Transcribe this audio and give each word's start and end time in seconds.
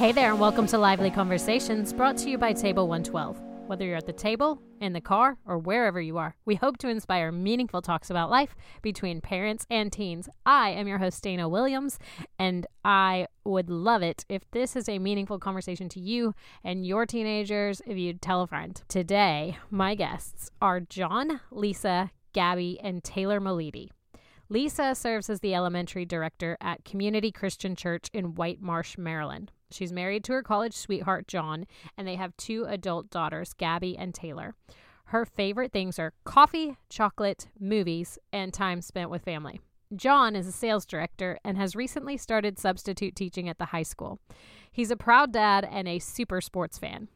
Hey 0.00 0.12
there, 0.12 0.30
and 0.30 0.40
welcome 0.40 0.66
to 0.68 0.78
Lively 0.78 1.10
Conversations, 1.10 1.92
brought 1.92 2.16
to 2.16 2.30
you 2.30 2.38
by 2.38 2.54
Table 2.54 2.88
112. 2.88 3.38
Whether 3.66 3.84
you're 3.84 3.98
at 3.98 4.06
the 4.06 4.14
table, 4.14 4.62
in 4.80 4.94
the 4.94 5.00
car, 5.02 5.36
or 5.44 5.58
wherever 5.58 6.00
you 6.00 6.16
are, 6.16 6.34
we 6.46 6.54
hope 6.54 6.78
to 6.78 6.88
inspire 6.88 7.30
meaningful 7.30 7.82
talks 7.82 8.08
about 8.08 8.30
life 8.30 8.56
between 8.80 9.20
parents 9.20 9.66
and 9.68 9.92
teens. 9.92 10.26
I 10.46 10.70
am 10.70 10.88
your 10.88 10.96
host, 10.96 11.22
Dana 11.22 11.50
Williams, 11.50 11.98
and 12.38 12.66
I 12.82 13.26
would 13.44 13.68
love 13.68 14.00
it 14.00 14.24
if 14.30 14.50
this 14.52 14.74
is 14.74 14.88
a 14.88 14.98
meaningful 14.98 15.38
conversation 15.38 15.90
to 15.90 16.00
you 16.00 16.34
and 16.64 16.86
your 16.86 17.04
teenagers 17.04 17.82
if 17.86 17.98
you'd 17.98 18.22
tell 18.22 18.40
a 18.40 18.46
friend. 18.46 18.80
Today, 18.88 19.58
my 19.70 19.94
guests 19.94 20.50
are 20.62 20.80
John, 20.80 21.42
Lisa, 21.50 22.10
Gabby, 22.32 22.80
and 22.82 23.04
Taylor 23.04 23.38
Meliti. 23.38 23.90
Lisa 24.48 24.94
serves 24.94 25.28
as 25.28 25.40
the 25.40 25.54
elementary 25.54 26.06
director 26.06 26.56
at 26.58 26.86
Community 26.86 27.30
Christian 27.30 27.76
Church 27.76 28.08
in 28.14 28.34
White 28.34 28.62
Marsh, 28.62 28.96
Maryland. 28.96 29.52
She's 29.70 29.92
married 29.92 30.24
to 30.24 30.32
her 30.32 30.42
college 30.42 30.74
sweetheart, 30.74 31.28
John, 31.28 31.66
and 31.96 32.06
they 32.06 32.16
have 32.16 32.36
two 32.36 32.64
adult 32.68 33.10
daughters, 33.10 33.52
Gabby 33.52 33.96
and 33.96 34.14
Taylor. 34.14 34.54
Her 35.06 35.24
favorite 35.24 35.72
things 35.72 35.98
are 35.98 36.12
coffee, 36.24 36.76
chocolate, 36.88 37.48
movies, 37.58 38.18
and 38.32 38.52
time 38.52 38.80
spent 38.80 39.10
with 39.10 39.22
family. 39.22 39.60
John 39.96 40.36
is 40.36 40.46
a 40.46 40.52
sales 40.52 40.86
director 40.86 41.38
and 41.44 41.56
has 41.56 41.74
recently 41.74 42.16
started 42.16 42.58
substitute 42.58 43.16
teaching 43.16 43.48
at 43.48 43.58
the 43.58 43.66
high 43.66 43.82
school. 43.82 44.20
He's 44.70 44.92
a 44.92 44.96
proud 44.96 45.32
dad 45.32 45.68
and 45.68 45.88
a 45.88 45.98
super 45.98 46.40
sports 46.40 46.78
fan. 46.78 47.08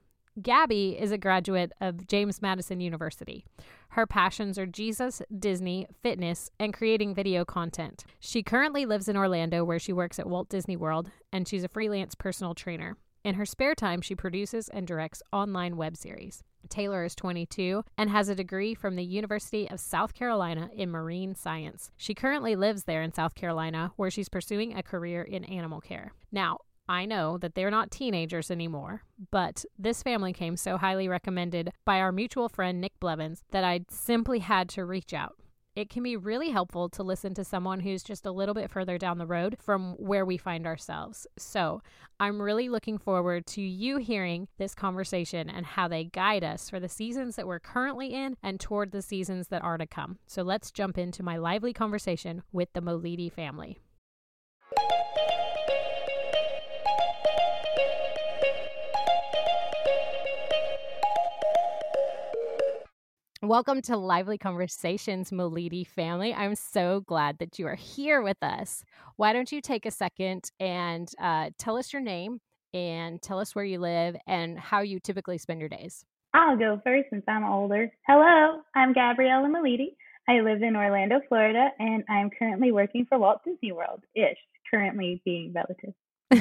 Gabby 0.42 0.96
is 0.98 1.12
a 1.12 1.18
graduate 1.18 1.70
of 1.80 2.08
James 2.08 2.42
Madison 2.42 2.80
University. 2.80 3.44
Her 3.90 4.04
passions 4.04 4.58
are 4.58 4.66
Jesus, 4.66 5.22
Disney, 5.38 5.86
fitness, 6.02 6.50
and 6.58 6.74
creating 6.74 7.14
video 7.14 7.44
content. 7.44 8.04
She 8.18 8.42
currently 8.42 8.84
lives 8.84 9.08
in 9.08 9.16
Orlando 9.16 9.62
where 9.62 9.78
she 9.78 9.92
works 9.92 10.18
at 10.18 10.28
Walt 10.28 10.48
Disney 10.48 10.76
World 10.76 11.12
and 11.32 11.46
she's 11.46 11.62
a 11.62 11.68
freelance 11.68 12.16
personal 12.16 12.52
trainer. 12.52 12.96
In 13.22 13.36
her 13.36 13.46
spare 13.46 13.76
time, 13.76 14.00
she 14.00 14.16
produces 14.16 14.68
and 14.68 14.88
directs 14.88 15.22
online 15.32 15.76
web 15.76 15.96
series. 15.96 16.42
Taylor 16.68 17.04
is 17.04 17.14
22 17.14 17.84
and 17.96 18.10
has 18.10 18.28
a 18.28 18.34
degree 18.34 18.74
from 18.74 18.96
the 18.96 19.04
University 19.04 19.70
of 19.70 19.78
South 19.78 20.14
Carolina 20.14 20.68
in 20.74 20.90
marine 20.90 21.36
science. 21.36 21.92
She 21.96 22.12
currently 22.12 22.56
lives 22.56 22.84
there 22.84 23.02
in 23.02 23.12
South 23.12 23.36
Carolina, 23.36 23.92
where 23.96 24.10
she's 24.10 24.28
pursuing 24.28 24.76
a 24.76 24.82
career 24.82 25.22
in 25.22 25.44
animal 25.44 25.80
care. 25.80 26.12
Now, 26.32 26.58
I 26.88 27.06
know 27.06 27.38
that 27.38 27.54
they're 27.54 27.70
not 27.70 27.90
teenagers 27.90 28.50
anymore, 28.50 29.02
but 29.30 29.64
this 29.78 30.02
family 30.02 30.32
came 30.32 30.56
so 30.56 30.76
highly 30.76 31.08
recommended 31.08 31.72
by 31.84 32.00
our 32.00 32.12
mutual 32.12 32.48
friend 32.48 32.80
Nick 32.80 32.98
Blevins 33.00 33.42
that 33.52 33.64
I 33.64 33.86
simply 33.88 34.40
had 34.40 34.68
to 34.70 34.84
reach 34.84 35.14
out. 35.14 35.36
It 35.74 35.90
can 35.90 36.04
be 36.04 36.16
really 36.16 36.50
helpful 36.50 36.88
to 36.90 37.02
listen 37.02 37.34
to 37.34 37.42
someone 37.42 37.80
who's 37.80 38.04
just 38.04 38.26
a 38.26 38.30
little 38.30 38.54
bit 38.54 38.70
further 38.70 38.96
down 38.96 39.18
the 39.18 39.26
road 39.26 39.56
from 39.58 39.94
where 39.94 40.24
we 40.24 40.36
find 40.36 40.66
ourselves. 40.66 41.26
So, 41.36 41.82
I'm 42.20 42.40
really 42.40 42.68
looking 42.68 42.96
forward 42.96 43.44
to 43.48 43.60
you 43.60 43.96
hearing 43.96 44.46
this 44.56 44.72
conversation 44.72 45.50
and 45.50 45.66
how 45.66 45.88
they 45.88 46.04
guide 46.04 46.44
us 46.44 46.70
for 46.70 46.78
the 46.78 46.88
seasons 46.88 47.34
that 47.34 47.48
we're 47.48 47.58
currently 47.58 48.14
in 48.14 48.36
and 48.40 48.60
toward 48.60 48.92
the 48.92 49.02
seasons 49.02 49.48
that 49.48 49.64
are 49.64 49.78
to 49.78 49.86
come. 49.86 50.18
So, 50.28 50.42
let's 50.42 50.70
jump 50.70 50.96
into 50.96 51.24
my 51.24 51.38
lively 51.38 51.72
conversation 51.72 52.44
with 52.52 52.72
the 52.72 52.80
Meliti 52.80 53.32
family. 53.32 53.80
Welcome 63.48 63.82
to 63.82 63.98
Lively 63.98 64.38
Conversations, 64.38 65.30
Meliti 65.30 65.86
family. 65.86 66.32
I'm 66.32 66.54
so 66.54 67.02
glad 67.02 67.36
that 67.40 67.58
you 67.58 67.66
are 67.66 67.74
here 67.74 68.22
with 68.22 68.42
us. 68.42 68.82
Why 69.16 69.34
don't 69.34 69.52
you 69.52 69.60
take 69.60 69.84
a 69.84 69.90
second 69.90 70.50
and 70.58 71.10
uh, 71.20 71.50
tell 71.58 71.76
us 71.76 71.92
your 71.92 72.00
name 72.00 72.40
and 72.72 73.20
tell 73.20 73.38
us 73.38 73.54
where 73.54 73.64
you 73.64 73.80
live 73.80 74.16
and 74.26 74.58
how 74.58 74.80
you 74.80 74.98
typically 74.98 75.36
spend 75.36 75.60
your 75.60 75.68
days? 75.68 76.06
I'll 76.32 76.56
go 76.56 76.80
first 76.82 77.10
since 77.10 77.22
I'm 77.28 77.44
older. 77.44 77.92
Hello, 78.06 78.62
I'm 78.74 78.94
Gabriella 78.94 79.46
Meliti. 79.46 79.94
I 80.26 80.40
live 80.40 80.62
in 80.62 80.74
Orlando, 80.74 81.20
Florida, 81.28 81.68
and 81.78 82.02
I'm 82.08 82.30
currently 82.30 82.72
working 82.72 83.04
for 83.04 83.18
Walt 83.18 83.44
Disney 83.44 83.72
World 83.72 84.04
ish, 84.14 84.38
currently 84.70 85.20
being 85.22 85.52
relative. 85.52 85.92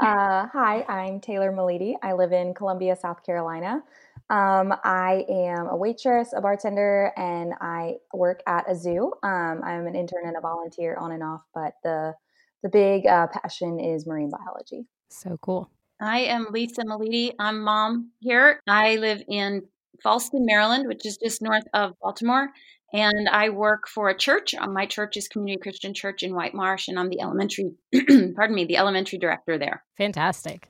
uh, 0.00 0.46
hi, 0.50 0.82
I'm 0.88 1.20
Taylor 1.20 1.52
Meliti. 1.52 1.92
I 2.02 2.14
live 2.14 2.32
in 2.32 2.54
Columbia, 2.54 2.96
South 2.96 3.22
Carolina. 3.22 3.82
Um, 4.30 4.72
I 4.84 5.24
am 5.28 5.66
a 5.66 5.76
waitress, 5.76 6.32
a 6.34 6.40
bartender, 6.40 7.12
and 7.16 7.52
I 7.60 7.96
work 8.14 8.42
at 8.46 8.70
a 8.70 8.76
zoo. 8.76 9.12
Um, 9.24 9.60
I'm 9.64 9.88
an 9.88 9.96
intern 9.96 10.24
and 10.24 10.36
a 10.36 10.40
volunteer 10.40 10.96
on 10.96 11.10
and 11.10 11.22
off, 11.22 11.42
but 11.52 11.74
the 11.82 12.14
the 12.62 12.68
big 12.68 13.06
uh, 13.06 13.26
passion 13.26 13.80
is 13.80 14.06
marine 14.06 14.30
biology. 14.30 14.86
So 15.08 15.36
cool. 15.42 15.68
I 16.00 16.20
am 16.20 16.48
Lisa 16.50 16.82
Meliti. 16.82 17.34
I'm 17.38 17.62
mom 17.62 18.10
here. 18.20 18.60
I 18.68 18.96
live 18.96 19.22
in 19.28 19.62
Fallston, 20.04 20.44
Maryland, 20.46 20.86
which 20.86 21.04
is 21.04 21.16
just 21.16 21.42
north 21.42 21.64
of 21.74 21.94
Baltimore. 22.00 22.50
And 22.92 23.28
I 23.28 23.50
work 23.50 23.88
for 23.88 24.10
a 24.10 24.16
church. 24.16 24.54
Uh, 24.54 24.66
my 24.66 24.86
church 24.86 25.16
is 25.16 25.28
Community 25.28 25.60
Christian 25.60 25.94
Church 25.94 26.22
in 26.22 26.34
White 26.34 26.54
Marsh, 26.54 26.88
and 26.88 26.98
I'm 26.98 27.08
the 27.08 27.20
elementary, 27.20 27.72
pardon 28.34 28.54
me, 28.54 28.64
the 28.64 28.76
elementary 28.76 29.18
director 29.18 29.58
there. 29.58 29.84
Fantastic. 29.96 30.69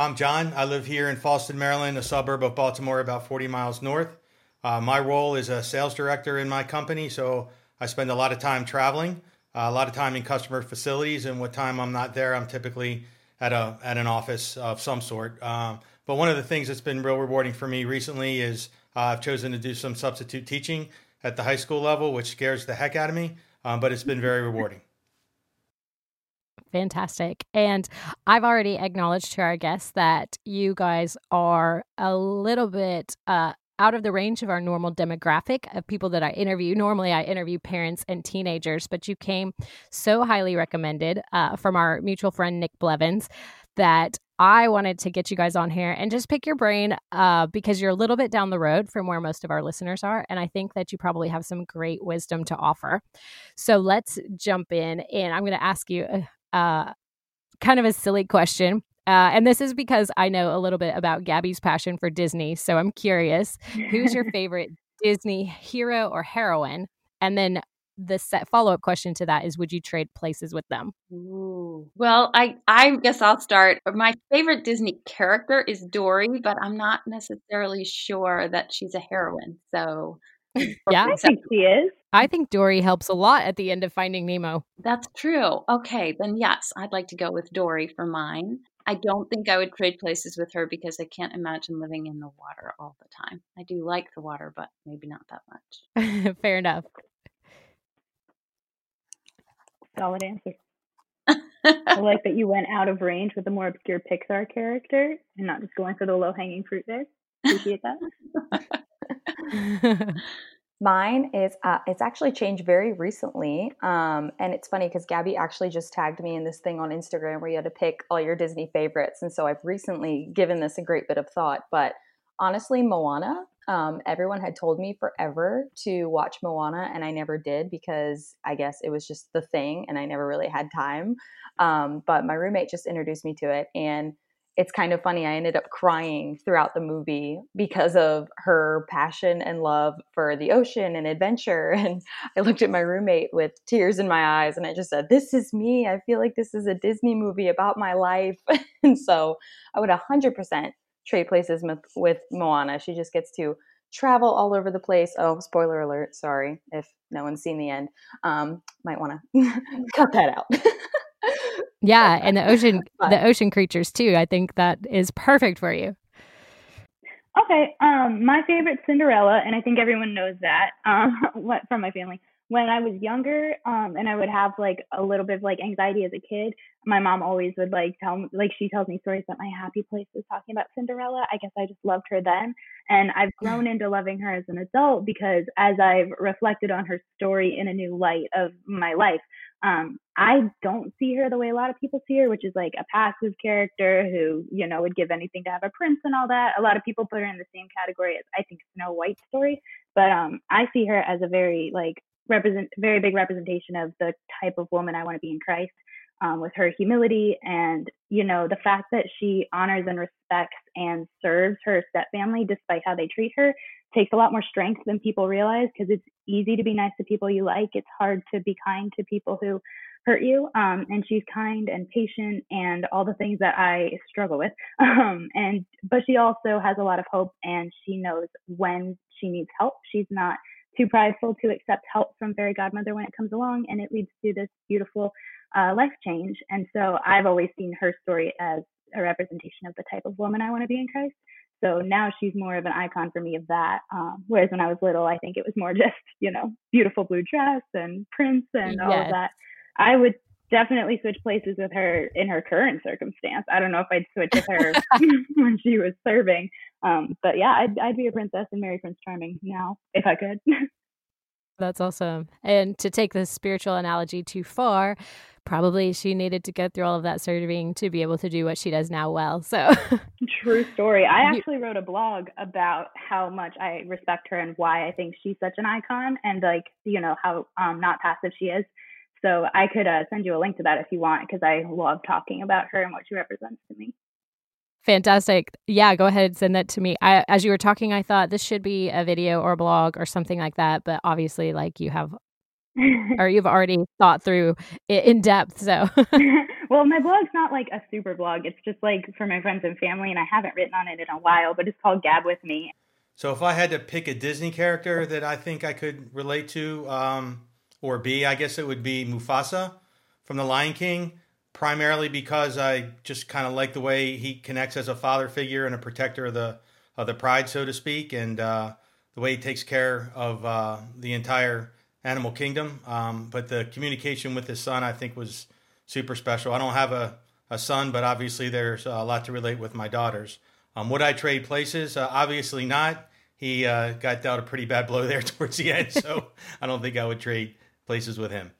I'm 0.00 0.14
John. 0.14 0.54
I 0.56 0.64
live 0.64 0.86
here 0.86 1.10
in 1.10 1.16
Fallston, 1.16 1.56
Maryland, 1.56 1.98
a 1.98 2.02
suburb 2.02 2.42
of 2.42 2.54
Baltimore, 2.54 3.00
about 3.00 3.26
40 3.26 3.48
miles 3.48 3.82
north. 3.82 4.16
Uh, 4.64 4.80
my 4.80 4.98
role 4.98 5.34
is 5.34 5.50
a 5.50 5.62
sales 5.62 5.92
director 5.92 6.38
in 6.38 6.48
my 6.48 6.62
company, 6.62 7.10
so 7.10 7.50
I 7.78 7.84
spend 7.84 8.10
a 8.10 8.14
lot 8.14 8.32
of 8.32 8.38
time 8.38 8.64
traveling, 8.64 9.20
uh, 9.54 9.66
a 9.68 9.70
lot 9.70 9.88
of 9.88 9.94
time 9.94 10.16
in 10.16 10.22
customer 10.22 10.62
facilities, 10.62 11.26
and 11.26 11.38
what 11.38 11.52
time 11.52 11.78
I'm 11.78 11.92
not 11.92 12.14
there, 12.14 12.34
I'm 12.34 12.46
typically 12.46 13.04
at 13.42 13.52
a 13.52 13.76
at 13.84 13.98
an 13.98 14.06
office 14.06 14.56
of 14.56 14.80
some 14.80 15.02
sort. 15.02 15.36
Um, 15.42 15.80
but 16.06 16.14
one 16.14 16.30
of 16.30 16.36
the 16.36 16.44
things 16.44 16.68
that's 16.68 16.80
been 16.80 17.02
real 17.02 17.18
rewarding 17.18 17.52
for 17.52 17.68
me 17.68 17.84
recently 17.84 18.40
is 18.40 18.70
uh, 18.96 19.00
I've 19.00 19.20
chosen 19.20 19.52
to 19.52 19.58
do 19.58 19.74
some 19.74 19.94
substitute 19.94 20.46
teaching 20.46 20.88
at 21.22 21.36
the 21.36 21.42
high 21.42 21.56
school 21.56 21.82
level, 21.82 22.14
which 22.14 22.28
scares 22.30 22.64
the 22.64 22.74
heck 22.74 22.96
out 22.96 23.10
of 23.10 23.16
me, 23.16 23.34
um, 23.66 23.80
but 23.80 23.92
it's 23.92 24.04
been 24.04 24.22
very 24.22 24.40
rewarding. 24.40 24.80
Fantastic. 26.72 27.44
And 27.52 27.88
I've 28.26 28.44
already 28.44 28.78
acknowledged 28.78 29.32
to 29.32 29.42
our 29.42 29.56
guests 29.56 29.92
that 29.92 30.36
you 30.44 30.74
guys 30.74 31.16
are 31.30 31.84
a 31.98 32.16
little 32.16 32.68
bit 32.68 33.16
uh, 33.26 33.54
out 33.80 33.94
of 33.94 34.02
the 34.02 34.12
range 34.12 34.42
of 34.42 34.50
our 34.50 34.60
normal 34.60 34.94
demographic 34.94 35.74
of 35.74 35.86
people 35.86 36.10
that 36.10 36.22
I 36.22 36.30
interview. 36.30 36.74
Normally, 36.74 37.12
I 37.12 37.22
interview 37.22 37.58
parents 37.58 38.04
and 38.08 38.24
teenagers, 38.24 38.86
but 38.86 39.08
you 39.08 39.16
came 39.16 39.52
so 39.90 40.22
highly 40.22 40.54
recommended 40.54 41.20
uh, 41.32 41.56
from 41.56 41.76
our 41.76 42.00
mutual 42.02 42.30
friend, 42.30 42.60
Nick 42.60 42.72
Blevins, 42.78 43.28
that 43.76 44.18
I 44.38 44.68
wanted 44.68 44.98
to 45.00 45.10
get 45.10 45.30
you 45.30 45.36
guys 45.36 45.56
on 45.56 45.70
here 45.70 45.92
and 45.92 46.10
just 46.10 46.28
pick 46.28 46.46
your 46.46 46.56
brain 46.56 46.96
uh, 47.12 47.46
because 47.46 47.80
you're 47.80 47.90
a 47.90 47.94
little 47.94 48.16
bit 48.16 48.30
down 48.30 48.50
the 48.50 48.58
road 48.58 48.90
from 48.90 49.06
where 49.06 49.20
most 49.20 49.44
of 49.44 49.50
our 49.50 49.62
listeners 49.62 50.02
are. 50.02 50.24
And 50.28 50.38
I 50.38 50.46
think 50.46 50.74
that 50.74 50.92
you 50.92 50.98
probably 50.98 51.28
have 51.28 51.44
some 51.44 51.64
great 51.64 52.04
wisdom 52.04 52.44
to 52.44 52.56
offer. 52.56 53.02
So 53.56 53.78
let's 53.78 54.18
jump 54.36 54.72
in. 54.72 55.00
And 55.12 55.34
I'm 55.34 55.40
going 55.40 55.52
to 55.52 55.62
ask 55.62 55.90
you 55.90 56.04
uh, 56.04 56.22
uh, 56.52 56.92
kind 57.60 57.78
of 57.78 57.86
a 57.86 57.92
silly 57.92 58.24
question. 58.24 58.82
Uh, 59.06 59.30
and 59.32 59.46
this 59.46 59.60
is 59.60 59.74
because 59.74 60.10
I 60.16 60.28
know 60.28 60.56
a 60.56 60.60
little 60.60 60.78
bit 60.78 60.96
about 60.96 61.24
Gabby's 61.24 61.60
passion 61.60 61.98
for 61.98 62.10
Disney. 62.10 62.54
So 62.54 62.78
I'm 62.78 62.92
curious 62.92 63.58
who's 63.90 64.14
your 64.14 64.24
favorite 64.32 64.70
Disney 65.02 65.44
hero 65.44 66.08
or 66.08 66.22
heroine? 66.22 66.86
And 67.20 67.36
then 67.36 67.60
the 67.98 68.18
set 68.18 68.48
follow 68.48 68.72
up 68.72 68.80
question 68.80 69.12
to 69.14 69.26
that 69.26 69.44
is 69.44 69.58
would 69.58 69.72
you 69.72 69.80
trade 69.80 70.08
places 70.14 70.54
with 70.54 70.66
them? 70.68 70.92
Ooh. 71.12 71.90
Well, 71.96 72.30
I 72.34 72.56
I 72.66 72.96
guess 72.96 73.20
I'll 73.20 73.40
start. 73.40 73.80
My 73.86 74.14
favorite 74.30 74.64
Disney 74.64 74.98
character 75.04 75.60
is 75.60 75.82
Dory, 75.82 76.40
but 76.42 76.56
I'm 76.62 76.76
not 76.76 77.00
necessarily 77.06 77.84
sure 77.84 78.48
that 78.48 78.72
she's 78.72 78.94
a 78.94 79.00
heroine. 79.00 79.58
So 79.74 80.18
yeah, 80.54 81.06
I 81.06 81.16
think 81.16 81.40
she 81.50 81.58
is. 81.58 81.90
I 82.12 82.26
think 82.26 82.50
Dory 82.50 82.80
helps 82.80 83.08
a 83.08 83.14
lot 83.14 83.42
at 83.42 83.56
the 83.56 83.70
end 83.70 83.84
of 83.84 83.92
Finding 83.92 84.26
Nemo. 84.26 84.64
That's 84.78 85.08
true. 85.14 85.60
Okay, 85.68 86.16
then 86.18 86.36
yes, 86.36 86.72
I'd 86.76 86.92
like 86.92 87.08
to 87.08 87.16
go 87.16 87.30
with 87.30 87.52
Dory 87.52 87.88
for 87.94 88.04
mine. 88.04 88.60
I 88.86 88.94
don't 88.94 89.28
think 89.30 89.48
I 89.48 89.58
would 89.58 89.72
trade 89.72 89.98
places 90.00 90.36
with 90.36 90.52
her 90.54 90.66
because 90.66 90.98
I 90.98 91.04
can't 91.04 91.34
imagine 91.34 91.80
living 91.80 92.06
in 92.06 92.18
the 92.18 92.30
water 92.38 92.74
all 92.78 92.96
the 93.00 93.08
time. 93.24 93.40
I 93.56 93.62
do 93.62 93.84
like 93.84 94.06
the 94.14 94.22
water, 94.22 94.52
but 94.56 94.68
maybe 94.84 95.06
not 95.06 95.20
that 95.30 95.42
much. 95.48 96.36
Fair 96.42 96.58
enough. 96.58 96.84
Solid 99.96 100.24
answer. 100.24 100.54
I 101.86 102.00
like 102.00 102.24
that 102.24 102.36
you 102.36 102.48
went 102.48 102.68
out 102.72 102.88
of 102.88 103.02
range 103.02 103.32
with 103.36 103.46
a 103.46 103.50
more 103.50 103.68
obscure 103.68 104.00
Pixar 104.00 104.52
character 104.52 105.16
and 105.36 105.46
not 105.46 105.60
just 105.60 105.74
going 105.74 105.94
for 105.94 106.06
the 106.06 106.16
low 106.16 106.32
hanging 106.32 106.64
fruit 106.64 106.84
there. 106.86 107.04
Appreciate 107.44 107.82
that. 107.82 108.79
Mine 110.82 111.30
is 111.34 111.52
uh, 111.62 111.78
it's 111.86 112.00
actually 112.00 112.32
changed 112.32 112.64
very 112.64 112.94
recently, 112.94 113.70
um, 113.82 114.30
and 114.38 114.54
it's 114.54 114.66
funny 114.66 114.88
because 114.88 115.04
Gabby 115.04 115.36
actually 115.36 115.68
just 115.68 115.92
tagged 115.92 116.20
me 116.20 116.34
in 116.36 116.44
this 116.44 116.60
thing 116.60 116.80
on 116.80 116.88
Instagram 116.88 117.40
where 117.40 117.50
you 117.50 117.56
had 117.56 117.64
to 117.64 117.70
pick 117.70 118.04
all 118.10 118.20
your 118.20 118.34
Disney 118.34 118.70
favorites, 118.72 119.20
and 119.20 119.30
so 119.30 119.46
I've 119.46 119.62
recently 119.62 120.30
given 120.32 120.60
this 120.60 120.78
a 120.78 120.82
great 120.82 121.06
bit 121.06 121.18
of 121.18 121.28
thought. 121.28 121.62
But 121.70 121.94
honestly, 122.38 122.82
Moana 122.82 123.44
Um, 123.68 124.00
everyone 124.06 124.40
had 124.40 124.56
told 124.56 124.78
me 124.80 124.96
forever 124.98 125.66
to 125.84 126.06
watch 126.06 126.38
Moana, 126.42 126.90
and 126.94 127.04
I 127.04 127.10
never 127.12 127.38
did 127.38 127.70
because 127.70 128.34
I 128.44 128.54
guess 128.56 128.78
it 128.82 128.90
was 128.90 129.06
just 129.06 129.28
the 129.32 129.42
thing, 129.42 129.84
and 129.88 129.98
I 129.98 130.06
never 130.06 130.26
really 130.26 130.48
had 130.48 130.68
time. 130.74 131.14
Um, 131.58 132.02
but 132.06 132.24
my 132.24 132.34
roommate 132.34 132.70
just 132.70 132.86
introduced 132.86 133.24
me 133.24 133.34
to 133.40 133.50
it, 133.52 133.68
and 133.74 134.14
it's 134.60 134.72
kind 134.72 134.92
of 134.92 135.00
funny. 135.00 135.24
I 135.24 135.36
ended 135.36 135.56
up 135.56 135.70
crying 135.70 136.38
throughout 136.44 136.74
the 136.74 136.82
movie 136.82 137.40
because 137.56 137.96
of 137.96 138.28
her 138.36 138.84
passion 138.90 139.40
and 139.40 139.62
love 139.62 139.94
for 140.12 140.36
the 140.36 140.50
ocean 140.52 140.96
and 140.96 141.06
adventure. 141.06 141.74
And 141.80 142.02
I 142.36 142.40
looked 142.42 142.60
at 142.60 142.68
my 142.68 142.80
roommate 142.80 143.30
with 143.32 143.52
tears 143.66 143.98
in 143.98 144.06
my 144.06 144.44
eyes 144.44 144.58
and 144.58 144.66
I 144.66 144.74
just 144.74 144.90
said, 144.90 145.08
This 145.08 145.32
is 145.32 145.54
me. 145.54 145.86
I 145.86 146.00
feel 146.04 146.18
like 146.18 146.34
this 146.36 146.52
is 146.52 146.66
a 146.66 146.74
Disney 146.74 147.14
movie 147.14 147.48
about 147.48 147.78
my 147.78 147.94
life. 147.94 148.38
and 148.82 148.98
so 148.98 149.36
I 149.74 149.80
would 149.80 149.88
100% 149.88 150.72
trade 151.06 151.28
places 151.28 151.62
with, 151.62 151.78
with 151.96 152.18
Moana. 152.30 152.78
She 152.78 152.94
just 152.94 153.14
gets 153.14 153.30
to 153.36 153.56
travel 153.94 154.28
all 154.28 154.54
over 154.54 154.70
the 154.70 154.78
place. 154.78 155.14
Oh, 155.18 155.40
spoiler 155.40 155.80
alert. 155.80 156.14
Sorry 156.14 156.60
if 156.70 156.86
no 157.10 157.24
one's 157.24 157.42
seen 157.42 157.56
the 157.56 157.70
end. 157.70 157.88
Um, 158.24 158.60
might 158.84 159.00
want 159.00 159.14
to 159.34 159.62
cut 159.94 160.12
that 160.12 160.36
out. 160.36 160.46
Yeah, 161.80 162.18
and 162.22 162.36
the 162.36 162.46
ocean 162.46 162.82
the 162.98 163.24
ocean 163.24 163.50
creatures 163.50 163.92
too. 163.92 164.14
I 164.16 164.26
think 164.26 164.54
that 164.56 164.78
is 164.90 165.10
perfect 165.12 165.58
for 165.58 165.72
you. 165.72 165.96
Okay, 167.44 167.76
um, 167.80 168.24
my 168.24 168.42
favorite 168.46 168.80
Cinderella, 168.86 169.40
and 169.44 169.54
I 169.54 169.60
think 169.60 169.78
everyone 169.78 170.14
knows 170.14 170.34
that. 170.40 170.70
Um, 170.84 171.20
what 171.34 171.62
from 171.68 171.80
my 171.80 171.90
family. 171.90 172.20
When 172.50 172.68
I 172.68 172.80
was 172.80 173.00
younger, 173.00 173.54
um, 173.64 173.94
and 173.96 174.08
I 174.08 174.16
would 174.16 174.28
have 174.28 174.50
like 174.58 174.84
a 174.92 175.00
little 175.00 175.24
bit 175.24 175.36
of 175.36 175.42
like 175.44 175.60
anxiety 175.62 176.04
as 176.04 176.10
a 176.12 176.18
kid, 176.18 176.52
my 176.84 176.98
mom 176.98 177.22
always 177.22 177.54
would 177.56 177.70
like 177.70 177.94
tell 178.02 178.16
me, 178.16 178.28
like 178.32 178.50
she 178.58 178.68
tells 178.68 178.88
me 178.88 178.98
stories 179.02 179.22
about 179.28 179.38
my 179.38 179.48
happy 179.56 179.84
place 179.88 180.08
was 180.16 180.24
talking 180.28 180.56
about 180.56 180.66
Cinderella. 180.74 181.24
I 181.30 181.36
guess 181.36 181.52
I 181.56 181.66
just 181.66 181.78
loved 181.84 182.06
her 182.10 182.20
then, 182.20 182.54
and 182.88 183.12
I've 183.12 183.30
grown 183.36 183.68
into 183.68 183.88
loving 183.88 184.18
her 184.18 184.34
as 184.34 184.42
an 184.48 184.58
adult 184.58 185.06
because 185.06 185.44
as 185.56 185.76
I've 185.78 186.08
reflected 186.18 186.72
on 186.72 186.86
her 186.86 187.00
story 187.14 187.56
in 187.56 187.68
a 187.68 187.72
new 187.72 187.96
light 187.96 188.26
of 188.34 188.50
my 188.66 188.94
life, 188.94 189.20
um, 189.62 189.98
I 190.16 190.50
don't 190.60 190.92
see 190.98 191.14
her 191.16 191.30
the 191.30 191.38
way 191.38 191.50
a 191.50 191.54
lot 191.54 191.70
of 191.70 191.78
people 191.80 192.02
see 192.08 192.18
her, 192.18 192.28
which 192.28 192.44
is 192.44 192.52
like 192.56 192.72
a 192.76 192.84
passive 192.92 193.34
character 193.40 194.08
who, 194.10 194.44
you 194.50 194.66
know, 194.66 194.82
would 194.82 194.96
give 194.96 195.12
anything 195.12 195.44
to 195.44 195.50
have 195.50 195.62
a 195.62 195.70
prince 195.70 196.00
and 196.02 196.16
all 196.16 196.26
that. 196.26 196.54
A 196.58 196.62
lot 196.62 196.76
of 196.76 196.82
people 196.82 197.06
put 197.06 197.20
her 197.20 197.26
in 197.26 197.38
the 197.38 197.44
same 197.54 197.68
category 197.78 198.16
as 198.16 198.24
I 198.36 198.42
think 198.42 198.60
Snow 198.74 198.92
White 198.92 199.18
story, 199.28 199.62
but 199.94 200.10
um, 200.10 200.40
I 200.50 200.66
see 200.72 200.86
her 200.86 200.98
as 200.98 201.20
a 201.22 201.28
very 201.28 201.70
like 201.72 202.02
represent 202.30 202.68
very 202.78 203.00
big 203.00 203.14
representation 203.14 203.76
of 203.76 203.92
the 204.00 204.14
type 204.42 204.54
of 204.56 204.68
woman 204.70 204.94
I 204.94 205.04
want 205.04 205.16
to 205.16 205.20
be 205.20 205.30
in 205.30 205.40
Christ. 205.44 205.72
Um, 206.22 206.38
with 206.40 206.52
her 206.54 206.70
humility 206.76 207.38
and 207.42 207.90
you 208.10 208.24
know 208.24 208.46
the 208.46 208.58
fact 208.62 208.88
that 208.92 209.06
she 209.18 209.46
honors 209.54 209.86
and 209.88 209.98
respects 209.98 210.58
and 210.76 211.06
serves 211.22 211.56
her 211.64 211.82
step 211.88 212.08
family 212.12 212.44
despite 212.46 212.82
how 212.84 212.94
they 212.94 213.08
treat 213.10 213.32
her 213.36 213.54
takes 213.94 214.12
a 214.12 214.16
lot 214.16 214.32
more 214.32 214.42
strength 214.42 214.82
than 214.86 214.98
people 214.98 215.26
realize 215.28 215.68
because 215.72 215.90
it's 215.90 216.04
easy 216.28 216.56
to 216.56 216.62
be 216.62 216.74
nice 216.74 216.92
to 216.98 217.04
people 217.04 217.30
you 217.30 217.44
like. 217.44 217.70
It's 217.72 217.86
hard 217.98 218.22
to 218.34 218.40
be 218.40 218.54
kind 218.64 218.92
to 218.98 219.04
people 219.04 219.38
who 219.40 219.60
hurt 220.06 220.22
you. 220.22 220.48
Um, 220.54 220.86
and 220.88 221.04
she's 221.06 221.22
kind 221.32 221.68
and 221.68 221.88
patient 221.90 222.44
and 222.50 222.86
all 222.92 223.04
the 223.04 223.14
things 223.14 223.38
that 223.40 223.58
I 223.58 223.92
struggle 224.08 224.38
with. 224.38 224.52
Um, 224.80 225.28
and 225.34 225.64
but 225.88 226.00
she 226.06 226.16
also 226.16 226.60
has 226.62 226.76
a 226.78 226.82
lot 226.82 226.98
of 226.98 227.04
hope 227.10 227.32
and 227.44 227.72
she 227.84 227.96
knows 227.96 228.26
when 228.46 228.98
she 229.18 229.28
needs 229.28 229.48
help. 229.58 229.74
She's 229.90 230.06
not 230.10 230.36
too 230.80 230.88
prideful 230.88 231.36
to 231.42 231.50
accept 231.50 231.84
help 231.92 232.14
from 232.18 232.34
fairy 232.34 232.54
godmother 232.54 232.94
when 232.94 233.04
it 233.04 233.12
comes 233.16 233.32
along, 233.32 233.66
and 233.68 233.80
it 233.80 233.90
leads 233.92 234.08
to 234.24 234.32
this 234.34 234.48
beautiful 234.68 235.12
uh, 235.56 235.74
life 235.76 235.92
change. 236.04 236.38
And 236.50 236.66
so 236.74 236.98
I've 237.04 237.26
always 237.26 237.50
seen 237.58 237.72
her 237.80 237.94
story 238.02 238.32
as 238.40 238.60
a 238.94 239.02
representation 239.02 239.66
of 239.66 239.74
the 239.76 239.84
type 239.90 240.02
of 240.04 240.18
woman 240.18 240.40
I 240.40 240.50
want 240.50 240.62
to 240.62 240.68
be 240.68 240.80
in 240.80 240.86
Christ. 240.88 241.14
So 241.62 241.80
now 241.80 242.10
she's 242.18 242.32
more 242.34 242.56
of 242.56 242.64
an 242.64 242.72
icon 242.72 243.10
for 243.12 243.20
me 243.20 243.36
of 243.36 243.46
that. 243.48 243.80
Um, 243.92 244.24
whereas 244.28 244.50
when 244.50 244.60
I 244.60 244.68
was 244.68 244.78
little, 244.80 245.04
I 245.04 245.18
think 245.18 245.36
it 245.36 245.44
was 245.44 245.54
more 245.56 245.74
just, 245.74 245.92
you 246.20 246.30
know, 246.30 246.52
beautiful 246.72 247.04
blue 247.04 247.22
dress 247.22 247.62
and 247.74 248.06
prince 248.10 248.46
and 248.54 248.78
yes. 248.78 248.80
all 248.82 249.02
of 249.02 249.10
that. 249.10 249.30
I 249.76 249.96
would 249.96 250.14
definitely 250.50 250.98
switch 251.00 251.16
places 251.22 251.56
with 251.58 251.72
her 251.72 252.10
in 252.14 252.28
her 252.28 252.42
current 252.42 252.82
circumstance. 252.82 253.44
I 253.50 253.60
don't 253.60 253.70
know 253.70 253.80
if 253.80 253.86
I'd 253.90 254.06
switch 254.12 254.30
with 254.34 254.46
her 254.48 254.72
when 255.36 255.58
she 255.62 255.78
was 255.78 255.92
serving. 256.06 256.50
Um, 256.82 257.16
but 257.22 257.38
yeah, 257.38 257.52
I'd, 257.52 257.78
I'd 257.78 257.96
be 257.96 258.06
a 258.06 258.12
princess 258.12 258.46
and 258.52 258.60
marry 258.60 258.78
Prince 258.78 258.98
Charming 259.04 259.38
now 259.42 259.76
if 259.94 260.06
I 260.06 260.14
could. 260.16 260.40
That's 261.58 261.80
awesome. 261.80 262.28
And 262.42 262.76
to 262.78 262.88
take 262.88 263.12
the 263.12 263.26
spiritual 263.26 263.76
analogy 263.76 264.22
too 264.22 264.42
far, 264.42 264.96
probably 265.44 265.92
she 265.92 266.14
needed 266.14 266.42
to 266.44 266.52
go 266.52 266.70
through 266.70 266.84
all 266.84 266.96
of 266.96 267.02
that 267.02 267.20
surgery 267.20 267.72
to 267.76 267.90
be 267.90 268.00
able 268.00 268.16
to 268.16 268.30
do 268.30 268.46
what 268.46 268.56
she 268.56 268.70
does 268.70 268.90
now 268.90 269.10
well. 269.10 269.42
So 269.42 269.70
true 270.42 270.64
story. 270.72 271.04
I 271.04 271.20
actually 271.20 271.58
wrote 271.58 271.76
a 271.76 271.82
blog 271.82 272.28
about 272.38 272.86
how 272.94 273.28
much 273.28 273.54
I 273.60 273.84
respect 273.86 274.28
her 274.30 274.38
and 274.38 274.54
why 274.56 274.88
I 274.88 274.92
think 274.92 275.16
she's 275.22 275.36
such 275.38 275.54
an 275.58 275.66
icon 275.66 276.16
and 276.24 276.42
like, 276.42 276.64
you 276.84 277.00
know, 277.00 277.14
how 277.22 277.46
um 277.60 277.78
not 277.78 278.00
passive 278.00 278.32
she 278.38 278.46
is. 278.46 278.64
So 279.22 279.44
I 279.54 279.66
could 279.66 279.86
uh, 279.86 280.04
send 280.10 280.24
you 280.24 280.36
a 280.36 280.38
link 280.38 280.56
to 280.56 280.62
that 280.62 280.78
if 280.78 280.86
you 280.90 280.98
want 280.98 281.26
because 281.26 281.42
I 281.42 281.64
love 281.70 282.00
talking 282.06 282.42
about 282.42 282.66
her 282.72 282.82
and 282.82 282.92
what 282.92 283.02
she 283.08 283.14
represents 283.14 283.60
to 283.68 283.76
me. 283.76 283.92
Fantastic. 284.82 285.50
Yeah, 285.66 285.94
go 285.94 286.06
ahead 286.06 286.30
and 286.30 286.36
send 286.36 286.56
that 286.56 286.68
to 286.68 286.80
me. 286.80 286.96
I, 287.02 287.24
as 287.28 287.44
you 287.44 287.50
were 287.50 287.58
talking, 287.58 287.92
I 287.92 288.02
thought 288.02 288.30
this 288.30 288.42
should 288.42 288.62
be 288.62 288.88
a 288.88 289.04
video 289.04 289.42
or 289.42 289.52
a 289.52 289.56
blog 289.56 289.98
or 289.98 290.06
something 290.06 290.38
like 290.38 290.56
that. 290.56 290.84
But 290.84 291.00
obviously, 291.04 291.52
like 291.52 291.80
you 291.80 291.90
have 291.90 292.14
or 293.18 293.28
you've 293.28 293.46
already 293.46 293.78
thought 293.98 294.22
through 294.22 294.54
it 294.88 295.04
in 295.04 295.20
depth. 295.20 295.60
So, 295.60 295.88
well, 296.70 296.86
my 296.86 297.00
blog's 297.00 297.28
not 297.34 297.52
like 297.52 297.68
a 297.72 297.82
super 297.90 298.14
blog. 298.14 298.46
It's 298.46 298.58
just 298.64 298.78
like 298.82 299.12
for 299.18 299.26
my 299.26 299.40
friends 299.42 299.62
and 299.64 299.76
family, 299.78 300.10
and 300.10 300.18
I 300.18 300.24
haven't 300.30 300.54
written 300.54 300.74
on 300.74 300.88
it 300.88 301.00
in 301.00 301.06
a 301.14 301.18
while, 301.18 301.54
but 301.54 301.68
it's 301.68 301.78
called 301.82 302.02
Gab 302.02 302.24
with 302.24 302.42
Me. 302.44 302.72
So, 303.16 303.32
if 303.32 303.42
I 303.42 303.52
had 303.52 303.70
to 303.70 303.78
pick 303.78 304.08
a 304.08 304.14
Disney 304.14 304.50
character 304.50 305.04
that 305.04 305.24
I 305.24 305.36
think 305.36 305.64
I 305.64 305.72
could 305.72 306.14
relate 306.14 306.48
to 306.50 306.88
um, 306.88 307.42
or 307.82 307.98
B, 307.98 308.24
I 308.24 308.34
guess 308.34 308.58
it 308.58 308.66
would 308.66 308.82
be 308.82 309.04
Mufasa 309.04 309.72
from 310.24 310.36
The 310.36 310.44
Lion 310.44 310.72
King, 310.72 311.12
primarily 311.52 312.08
because 312.08 312.58
I 312.58 312.90
just 313.04 313.28
kind 313.28 313.46
of 313.46 313.52
like 313.52 313.72
the 313.72 313.80
way 313.80 314.16
he 314.16 314.34
connects 314.34 314.76
as 314.76 314.88
a 314.88 314.94
father 314.94 315.28
figure 315.28 315.66
and 315.66 315.74
a 315.74 315.78
protector 315.78 316.26
of 316.26 316.34
the 316.34 316.58
of 316.96 317.06
the 317.06 317.14
pride, 317.14 317.48
so 317.48 317.64
to 317.64 317.72
speak, 317.72 318.12
and 318.12 318.38
uh, 318.38 318.74
the 319.14 319.20
way 319.20 319.32
he 319.32 319.36
takes 319.38 319.62
care 319.62 320.12
of 320.14 320.44
uh, 320.44 320.78
the 320.98 321.14
entire 321.14 321.72
Animal 322.04 322.32
Kingdom. 322.32 322.80
Um, 322.86 323.28
but 323.30 323.48
the 323.48 323.66
communication 323.72 324.34
with 324.34 324.46
his 324.46 324.60
son, 324.60 324.84
I 324.84 324.92
think, 324.92 325.16
was 325.16 325.46
super 325.86 326.14
special. 326.14 326.52
I 326.52 326.58
don't 326.58 326.74
have 326.74 326.92
a, 326.92 327.16
a 327.48 327.58
son, 327.58 327.90
but 327.90 328.04
obviously 328.04 328.48
there's 328.48 328.86
a 328.86 329.02
lot 329.02 329.24
to 329.26 329.32
relate 329.32 329.58
with 329.58 329.74
my 329.74 329.88
daughters. 329.88 330.38
Um, 330.76 330.88
would 330.90 331.02
I 331.02 331.12
trade 331.12 331.44
places? 331.44 331.96
Uh, 331.96 332.08
obviously 332.10 332.64
not. 332.64 333.08
He 333.36 333.66
uh, 333.66 333.94
got 333.94 334.22
dealt 334.22 334.38
a 334.38 334.42
pretty 334.42 334.66
bad 334.66 334.86
blow 334.86 335.06
there 335.08 335.22
towards 335.22 335.56
the 335.56 335.72
end, 335.72 335.92
so 335.92 336.26
I 336.60 336.66
don't 336.66 336.82
think 336.82 336.96
I 336.96 337.06
would 337.06 337.20
trade 337.20 337.54
places 337.90 338.18
with 338.18 338.30
him. 338.30 338.52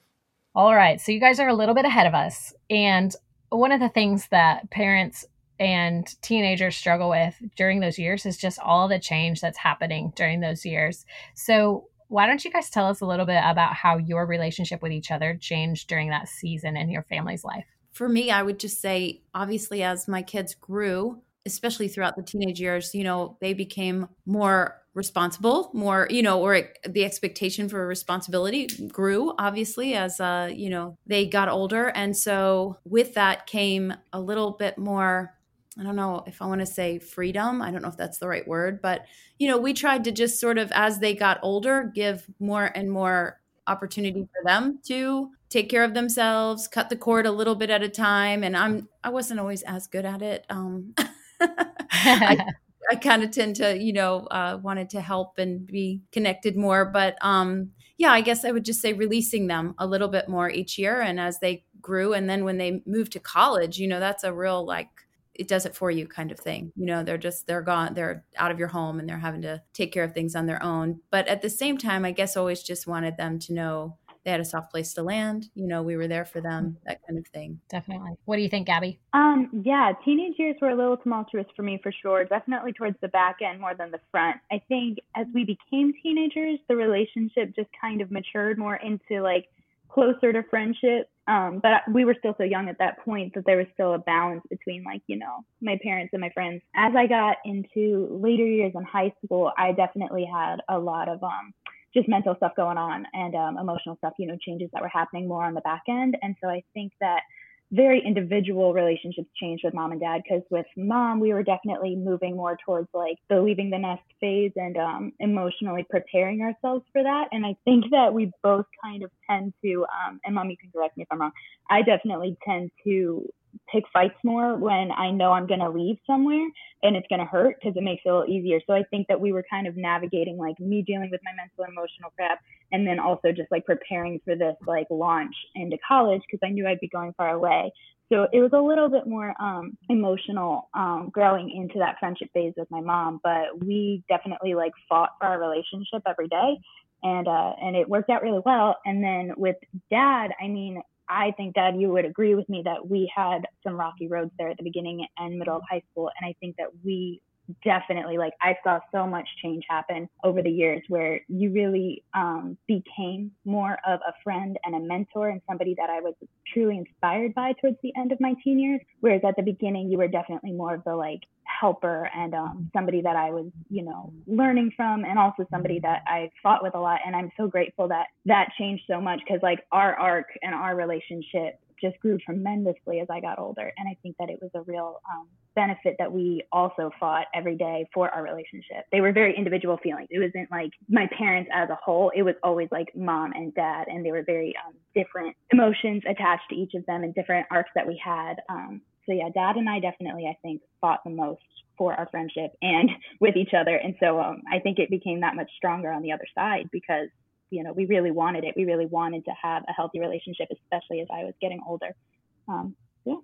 All 0.56 0.74
right. 0.74 1.00
So 1.00 1.12
you 1.12 1.20
guys 1.20 1.38
are 1.38 1.48
a 1.48 1.54
little 1.54 1.76
bit 1.76 1.84
ahead 1.84 2.08
of 2.08 2.14
us. 2.14 2.52
And 2.68 3.14
one 3.50 3.70
of 3.70 3.78
the 3.78 3.88
things 3.88 4.26
that 4.32 4.68
parents 4.72 5.24
and 5.60 6.04
teenagers 6.20 6.76
struggle 6.76 7.08
with 7.08 7.40
during 7.56 7.78
those 7.78 7.96
years 7.96 8.26
is 8.26 8.36
just 8.36 8.58
all 8.58 8.88
the 8.88 8.98
change 8.98 9.40
that's 9.40 9.56
happening 9.56 10.12
during 10.16 10.40
those 10.40 10.64
years. 10.64 11.06
So, 11.36 11.84
why 12.08 12.26
don't 12.26 12.44
you 12.44 12.50
guys 12.50 12.70
tell 12.70 12.86
us 12.86 13.02
a 13.02 13.06
little 13.06 13.24
bit 13.24 13.40
about 13.44 13.72
how 13.72 13.98
your 13.98 14.26
relationship 14.26 14.82
with 14.82 14.90
each 14.90 15.12
other 15.12 15.38
changed 15.40 15.86
during 15.86 16.10
that 16.10 16.26
season 16.26 16.76
in 16.76 16.90
your 16.90 17.04
family's 17.04 17.44
life? 17.44 17.66
For 17.92 18.08
me, 18.08 18.32
I 18.32 18.42
would 18.42 18.58
just 18.58 18.80
say, 18.80 19.22
obviously, 19.32 19.84
as 19.84 20.08
my 20.08 20.22
kids 20.22 20.56
grew, 20.56 21.22
especially 21.46 21.88
throughout 21.88 22.16
the 22.16 22.22
teenage 22.22 22.60
years, 22.60 22.94
you 22.94 23.04
know, 23.04 23.36
they 23.40 23.54
became 23.54 24.08
more 24.26 24.76
responsible, 24.94 25.70
more, 25.72 26.06
you 26.10 26.22
know, 26.22 26.40
or 26.40 26.68
the 26.88 27.04
expectation 27.04 27.68
for 27.68 27.86
responsibility 27.86 28.66
grew, 28.88 29.32
obviously, 29.38 29.94
as, 29.94 30.20
uh, 30.20 30.50
you 30.52 30.68
know, 30.68 30.96
they 31.06 31.26
got 31.26 31.48
older. 31.48 31.88
And 31.88 32.16
so 32.16 32.78
with 32.84 33.14
that 33.14 33.46
came 33.46 33.94
a 34.12 34.20
little 34.20 34.52
bit 34.52 34.78
more 34.78 35.34
I 35.78 35.82
don't 35.82 35.96
know 35.96 36.24
if 36.26 36.42
I 36.42 36.46
want 36.46 36.60
to 36.60 36.66
say 36.66 36.98
freedom. 36.98 37.62
I 37.62 37.70
don't 37.70 37.80
know 37.80 37.88
if 37.88 37.96
that's 37.96 38.18
the 38.18 38.28
right 38.28 38.46
word, 38.46 38.82
but 38.82 39.06
you 39.38 39.48
know, 39.48 39.56
we 39.56 39.72
tried 39.72 40.04
to 40.04 40.12
just 40.12 40.40
sort 40.40 40.58
of 40.58 40.70
as 40.72 40.98
they 40.98 41.14
got 41.14 41.38
older, 41.42 41.90
give 41.94 42.26
more 42.38 42.70
and 42.74 42.90
more 42.90 43.40
opportunity 43.66 44.28
for 44.32 44.44
them 44.44 44.80
to 44.88 45.30
take 45.48 45.70
care 45.70 45.84
of 45.84 45.94
themselves, 45.94 46.68
cut 46.68 46.90
the 46.90 46.96
cord 46.96 47.24
a 47.24 47.30
little 47.30 47.54
bit 47.54 47.70
at 47.70 47.82
a 47.82 47.88
time. 47.88 48.42
And 48.42 48.56
I'm 48.56 48.88
I 49.04 49.10
wasn't 49.10 49.40
always 49.40 49.62
as 49.62 49.86
good 49.86 50.04
at 50.04 50.22
it. 50.22 50.44
Um, 50.50 50.94
I, 51.92 52.38
I 52.90 52.96
kind 52.96 53.22
of 53.22 53.30
tend 53.30 53.56
to, 53.56 53.78
you 53.78 53.92
know, 53.92 54.26
uh, 54.26 54.58
wanted 54.62 54.90
to 54.90 55.00
help 55.00 55.38
and 55.38 55.66
be 55.66 56.02
connected 56.12 56.56
more. 56.56 56.84
But 56.84 57.16
um, 57.20 57.70
yeah, 57.98 58.10
I 58.12 58.20
guess 58.20 58.44
I 58.44 58.50
would 58.52 58.64
just 58.64 58.80
say 58.80 58.92
releasing 58.92 59.46
them 59.46 59.74
a 59.78 59.86
little 59.86 60.08
bit 60.08 60.28
more 60.28 60.50
each 60.50 60.78
year. 60.78 61.00
And 61.00 61.20
as 61.20 61.38
they 61.40 61.64
grew, 61.80 62.14
and 62.14 62.28
then 62.28 62.44
when 62.44 62.58
they 62.58 62.82
moved 62.86 63.12
to 63.12 63.20
college, 63.20 63.78
you 63.78 63.86
know, 63.86 64.00
that's 64.00 64.24
a 64.24 64.32
real 64.32 64.64
like 64.66 64.88
it 65.34 65.48
does 65.48 65.64
it 65.64 65.74
for 65.76 65.90
you 65.90 66.06
kind 66.06 66.32
of 66.32 66.38
thing. 66.38 66.72
You 66.76 66.86
know, 66.86 67.02
they're 67.04 67.16
just 67.18 67.46
they're 67.46 67.62
gone, 67.62 67.94
they're 67.94 68.24
out 68.36 68.50
of 68.50 68.58
your 68.58 68.68
home 68.68 68.98
and 68.98 69.08
they're 69.08 69.18
having 69.18 69.42
to 69.42 69.62
take 69.72 69.92
care 69.92 70.04
of 70.04 70.12
things 70.12 70.34
on 70.34 70.46
their 70.46 70.62
own. 70.62 71.00
But 71.10 71.28
at 71.28 71.42
the 71.42 71.50
same 71.50 71.78
time, 71.78 72.04
I 72.04 72.10
guess 72.10 72.36
always 72.36 72.62
just 72.62 72.86
wanted 72.86 73.16
them 73.16 73.38
to 73.40 73.54
know 73.54 73.96
they 74.24 74.30
had 74.30 74.40
a 74.40 74.44
soft 74.44 74.70
place 74.70 74.92
to 74.94 75.02
land. 75.02 75.48
You 75.54 75.66
know, 75.66 75.82
we 75.82 75.96
were 75.96 76.08
there 76.08 76.24
for 76.24 76.40
them, 76.40 76.76
that 76.86 77.00
kind 77.06 77.18
of 77.18 77.26
thing. 77.28 77.60
Definitely. 77.68 78.12
What 78.24 78.36
do 78.36 78.42
you 78.42 78.48
think, 78.48 78.66
Gabby? 78.66 79.00
Um, 79.12 79.62
yeah, 79.64 79.92
teenage 80.04 80.38
years 80.38 80.56
were 80.60 80.70
a 80.70 80.76
little 80.76 80.96
tumultuous 80.96 81.46
for 81.56 81.62
me 81.62 81.80
for 81.82 81.92
sure. 81.92 82.24
Definitely 82.24 82.72
towards 82.72 82.96
the 83.00 83.08
back 83.08 83.36
end 83.42 83.60
more 83.60 83.74
than 83.74 83.90
the 83.90 84.00
front. 84.10 84.36
I 84.52 84.60
think 84.68 84.98
as 85.16 85.26
we 85.34 85.44
became 85.44 85.92
teenagers, 86.02 86.58
the 86.68 86.76
relationship 86.76 87.54
just 87.56 87.68
kind 87.80 88.00
of 88.00 88.10
matured 88.10 88.58
more 88.58 88.76
into 88.76 89.22
like 89.22 89.46
closer 89.92 90.32
to 90.32 90.42
friendship. 90.44 91.08
Um, 91.26 91.60
but 91.62 91.82
we 91.92 92.04
were 92.04 92.16
still 92.18 92.34
so 92.38 92.44
young 92.44 92.68
at 92.68 92.78
that 92.78 93.04
point 93.04 93.34
that 93.34 93.44
there 93.46 93.56
was 93.56 93.66
still 93.74 93.94
a 93.94 93.98
balance 93.98 94.42
between 94.50 94.82
like, 94.82 95.02
you 95.06 95.16
know, 95.16 95.44
my 95.60 95.78
parents 95.82 96.10
and 96.12 96.20
my 96.20 96.30
friends. 96.30 96.62
As 96.74 96.92
I 96.96 97.06
got 97.06 97.36
into 97.44 98.08
later 98.10 98.44
years 98.44 98.72
in 98.74 98.82
high 98.82 99.12
school, 99.24 99.52
I 99.56 99.72
definitely 99.72 100.24
had 100.24 100.56
a 100.68 100.78
lot 100.78 101.08
of 101.08 101.22
um 101.22 101.52
just 101.94 102.08
mental 102.08 102.34
stuff 102.36 102.52
going 102.56 102.78
on 102.78 103.06
and 103.12 103.34
um, 103.34 103.58
emotional 103.58 103.96
stuff, 103.96 104.12
you 104.18 104.26
know, 104.26 104.36
changes 104.40 104.68
that 104.72 104.82
were 104.82 104.88
happening 104.88 105.26
more 105.26 105.44
on 105.44 105.54
the 105.54 105.60
back 105.60 105.82
end. 105.88 106.16
And 106.22 106.36
so 106.42 106.48
I 106.48 106.62
think 106.74 106.92
that 107.00 107.22
very 107.72 108.02
individual 108.04 108.74
relationships 108.74 109.28
changed 109.40 109.62
with 109.64 109.74
mom 109.74 109.92
and 109.92 110.00
dad 110.00 110.22
because 110.24 110.42
with 110.50 110.66
mom 110.76 111.20
we 111.20 111.32
were 111.32 111.42
definitely 111.42 111.94
moving 111.94 112.36
more 112.36 112.58
towards 112.64 112.88
like 112.92 113.16
the 113.28 113.40
leaving 113.40 113.70
the 113.70 113.78
nest 113.78 114.02
phase 114.20 114.50
and 114.56 114.76
um, 114.76 115.12
emotionally 115.20 115.86
preparing 115.88 116.42
ourselves 116.42 116.84
for 116.92 117.02
that 117.02 117.28
and 117.30 117.46
i 117.46 117.54
think 117.64 117.84
that 117.92 118.12
we 118.12 118.30
both 118.42 118.66
kind 118.82 119.04
of 119.04 119.10
tend 119.28 119.54
to 119.62 119.86
um, 120.04 120.20
and 120.24 120.34
mom 120.34 120.50
you 120.50 120.56
can 120.56 120.70
correct 120.72 120.96
me 120.96 121.04
if 121.04 121.08
i'm 121.12 121.20
wrong 121.20 121.30
i 121.70 121.80
definitely 121.80 122.36
tend 122.44 122.72
to 122.82 123.24
pick 123.72 123.84
fights 123.92 124.16
more 124.24 124.56
when 124.56 124.90
I 124.92 125.10
know 125.10 125.32
I'm 125.32 125.46
going 125.46 125.60
to 125.60 125.70
leave 125.70 125.96
somewhere 126.06 126.48
and 126.82 126.96
it's 126.96 127.06
going 127.08 127.20
to 127.20 127.24
hurt 127.24 127.56
because 127.60 127.76
it 127.76 127.82
makes 127.82 128.02
it 128.04 128.08
a 128.08 128.18
little 128.18 128.32
easier. 128.32 128.60
So 128.66 128.74
I 128.74 128.82
think 128.90 129.08
that 129.08 129.20
we 129.20 129.32
were 129.32 129.44
kind 129.50 129.66
of 129.66 129.76
navigating 129.76 130.36
like 130.36 130.58
me 130.58 130.82
dealing 130.82 131.10
with 131.10 131.20
my 131.24 131.32
mental 131.36 131.64
and 131.64 131.72
emotional 131.72 132.10
crap 132.16 132.40
and 132.72 132.86
then 132.86 132.98
also 132.98 133.32
just 133.32 133.50
like 133.50 133.66
preparing 133.66 134.20
for 134.24 134.34
this 134.34 134.56
like 134.66 134.86
launch 134.90 135.34
into 135.54 135.76
college 135.86 136.22
because 136.30 136.44
I 136.46 136.50
knew 136.50 136.66
I'd 136.66 136.80
be 136.80 136.88
going 136.88 137.12
far 137.16 137.30
away. 137.30 137.72
So 138.12 138.26
it 138.32 138.40
was 138.40 138.50
a 138.52 138.60
little 138.60 138.88
bit 138.88 139.06
more 139.06 139.34
um, 139.40 139.78
emotional 139.88 140.68
um, 140.74 141.10
growing 141.12 141.48
into 141.50 141.78
that 141.78 141.96
friendship 142.00 142.28
phase 142.34 142.52
with 142.56 142.68
my 142.68 142.80
mom, 142.80 143.20
but 143.22 143.64
we 143.64 144.02
definitely 144.08 144.54
like 144.54 144.72
fought 144.88 145.10
for 145.20 145.28
our 145.28 145.38
relationship 145.38 146.02
every 146.06 146.26
day 146.26 146.58
and 147.02 147.28
uh, 147.28 147.52
and 147.60 147.76
it 147.76 147.88
worked 147.88 148.10
out 148.10 148.22
really 148.22 148.42
well. 148.44 148.76
And 148.84 149.02
then 149.02 149.32
with 149.36 149.56
dad, 149.90 150.32
I 150.42 150.48
mean, 150.48 150.82
I 151.10 151.32
think, 151.36 151.56
Dad, 151.56 151.74
you 151.78 151.90
would 151.90 152.04
agree 152.04 152.36
with 152.36 152.48
me 152.48 152.62
that 152.64 152.88
we 152.88 153.12
had 153.14 153.40
some 153.64 153.74
rocky 153.74 154.06
roads 154.06 154.30
there 154.38 154.48
at 154.48 154.56
the 154.56 154.62
beginning 154.62 155.04
and 155.18 155.38
middle 155.38 155.56
of 155.56 155.62
high 155.68 155.82
school. 155.90 156.08
And 156.20 156.30
I 156.30 156.34
think 156.38 156.56
that 156.56 156.68
we 156.84 157.20
definitely 157.64 158.18
like 158.18 158.34
I 158.40 158.56
saw 158.64 158.80
so 158.92 159.06
much 159.06 159.28
change 159.42 159.64
happen 159.68 160.08
over 160.24 160.42
the 160.42 160.50
years 160.50 160.82
where 160.88 161.20
you 161.28 161.52
really 161.52 162.04
um, 162.14 162.56
became 162.66 163.32
more 163.44 163.78
of 163.86 164.00
a 164.06 164.12
friend 164.22 164.58
and 164.64 164.74
a 164.74 164.80
mentor 164.80 165.28
and 165.28 165.40
somebody 165.48 165.74
that 165.76 165.90
I 165.90 166.00
was 166.00 166.14
truly 166.52 166.78
inspired 166.78 167.34
by 167.34 167.52
towards 167.60 167.76
the 167.82 167.92
end 167.96 168.12
of 168.12 168.20
my 168.20 168.34
teen 168.42 168.58
years. 168.58 168.80
Whereas 169.00 169.22
at 169.26 169.36
the 169.36 169.42
beginning, 169.42 169.90
you 169.90 169.98
were 169.98 170.08
definitely 170.08 170.52
more 170.52 170.74
of 170.74 170.84
the 170.84 170.94
like 170.94 171.20
helper 171.60 172.08
and 172.14 172.34
um, 172.34 172.70
somebody 172.74 173.02
that 173.02 173.16
I 173.16 173.30
was, 173.30 173.46
you 173.68 173.82
know, 173.82 174.12
learning 174.26 174.72
from, 174.76 175.04
and 175.04 175.18
also 175.18 175.46
somebody 175.50 175.80
that 175.80 176.02
I 176.06 176.30
fought 176.42 176.62
with 176.62 176.74
a 176.74 176.80
lot. 176.80 177.00
And 177.04 177.14
I'm 177.14 177.30
so 177.36 177.48
grateful 177.48 177.88
that 177.88 178.06
that 178.26 178.50
changed 178.58 178.84
so 178.88 179.00
much 179.00 179.20
because 179.20 179.40
like 179.42 179.60
our 179.72 179.94
arc 179.98 180.26
and 180.42 180.54
our 180.54 180.76
relationship 180.76 181.60
just 181.80 181.98
grew 182.00 182.18
tremendously 182.18 183.00
as 183.00 183.08
I 183.10 183.20
got 183.20 183.38
older. 183.38 183.72
And 183.76 183.88
I 183.88 183.96
think 184.02 184.16
that 184.18 184.30
it 184.30 184.38
was 184.40 184.50
a 184.54 184.62
real 184.62 185.00
um, 185.12 185.26
benefit 185.54 185.96
that 185.98 186.12
we 186.12 186.42
also 186.52 186.90
fought 186.98 187.26
every 187.34 187.56
day 187.56 187.86
for 187.92 188.08
our 188.10 188.22
relationship. 188.22 188.86
They 188.92 189.00
were 189.00 189.12
very 189.12 189.36
individual 189.36 189.76
feelings. 189.78 190.08
It 190.10 190.20
wasn't 190.20 190.50
like 190.50 190.70
my 190.88 191.08
parents 191.16 191.50
as 191.52 191.70
a 191.70 191.78
whole. 191.82 192.10
It 192.14 192.22
was 192.22 192.34
always 192.42 192.68
like 192.70 192.94
mom 192.94 193.32
and 193.32 193.54
dad, 193.54 193.88
and 193.88 194.04
they 194.04 194.12
were 194.12 194.22
very 194.22 194.54
um, 194.66 194.74
different 194.94 195.36
emotions 195.52 196.02
attached 196.08 196.48
to 196.50 196.56
each 196.56 196.74
of 196.74 196.86
them 196.86 197.02
and 197.02 197.14
different 197.14 197.46
arcs 197.50 197.70
that 197.74 197.86
we 197.86 198.00
had. 198.02 198.36
Um, 198.48 198.82
so 199.06 199.12
yeah, 199.12 199.28
dad 199.34 199.56
and 199.56 199.68
I 199.68 199.80
definitely, 199.80 200.26
I 200.26 200.36
think, 200.42 200.62
fought 200.80 201.00
the 201.04 201.10
most 201.10 201.42
for 201.76 201.94
our 201.94 202.06
friendship 202.10 202.52
and 202.62 202.90
with 203.20 203.36
each 203.36 203.54
other. 203.58 203.74
And 203.74 203.94
so 204.00 204.20
um, 204.20 204.42
I 204.52 204.58
think 204.58 204.78
it 204.78 204.90
became 204.90 205.20
that 205.20 205.34
much 205.34 205.50
stronger 205.56 205.90
on 205.90 206.02
the 206.02 206.12
other 206.12 206.26
side 206.34 206.68
because 206.70 207.08
you 207.50 207.62
know 207.62 207.72
we 207.72 207.86
really 207.86 208.10
wanted 208.10 208.44
it. 208.44 208.54
We 208.56 208.64
really 208.64 208.86
wanted 208.86 209.24
to 209.26 209.32
have 209.42 209.64
a 209.68 209.72
healthy 209.72 210.00
relationship, 210.00 210.48
especially 210.50 211.00
as 211.00 211.08
I 211.12 211.24
was 211.24 211.34
getting 211.40 211.60
older. 211.66 211.94
Um, 212.48 212.74
yeah 213.04 213.16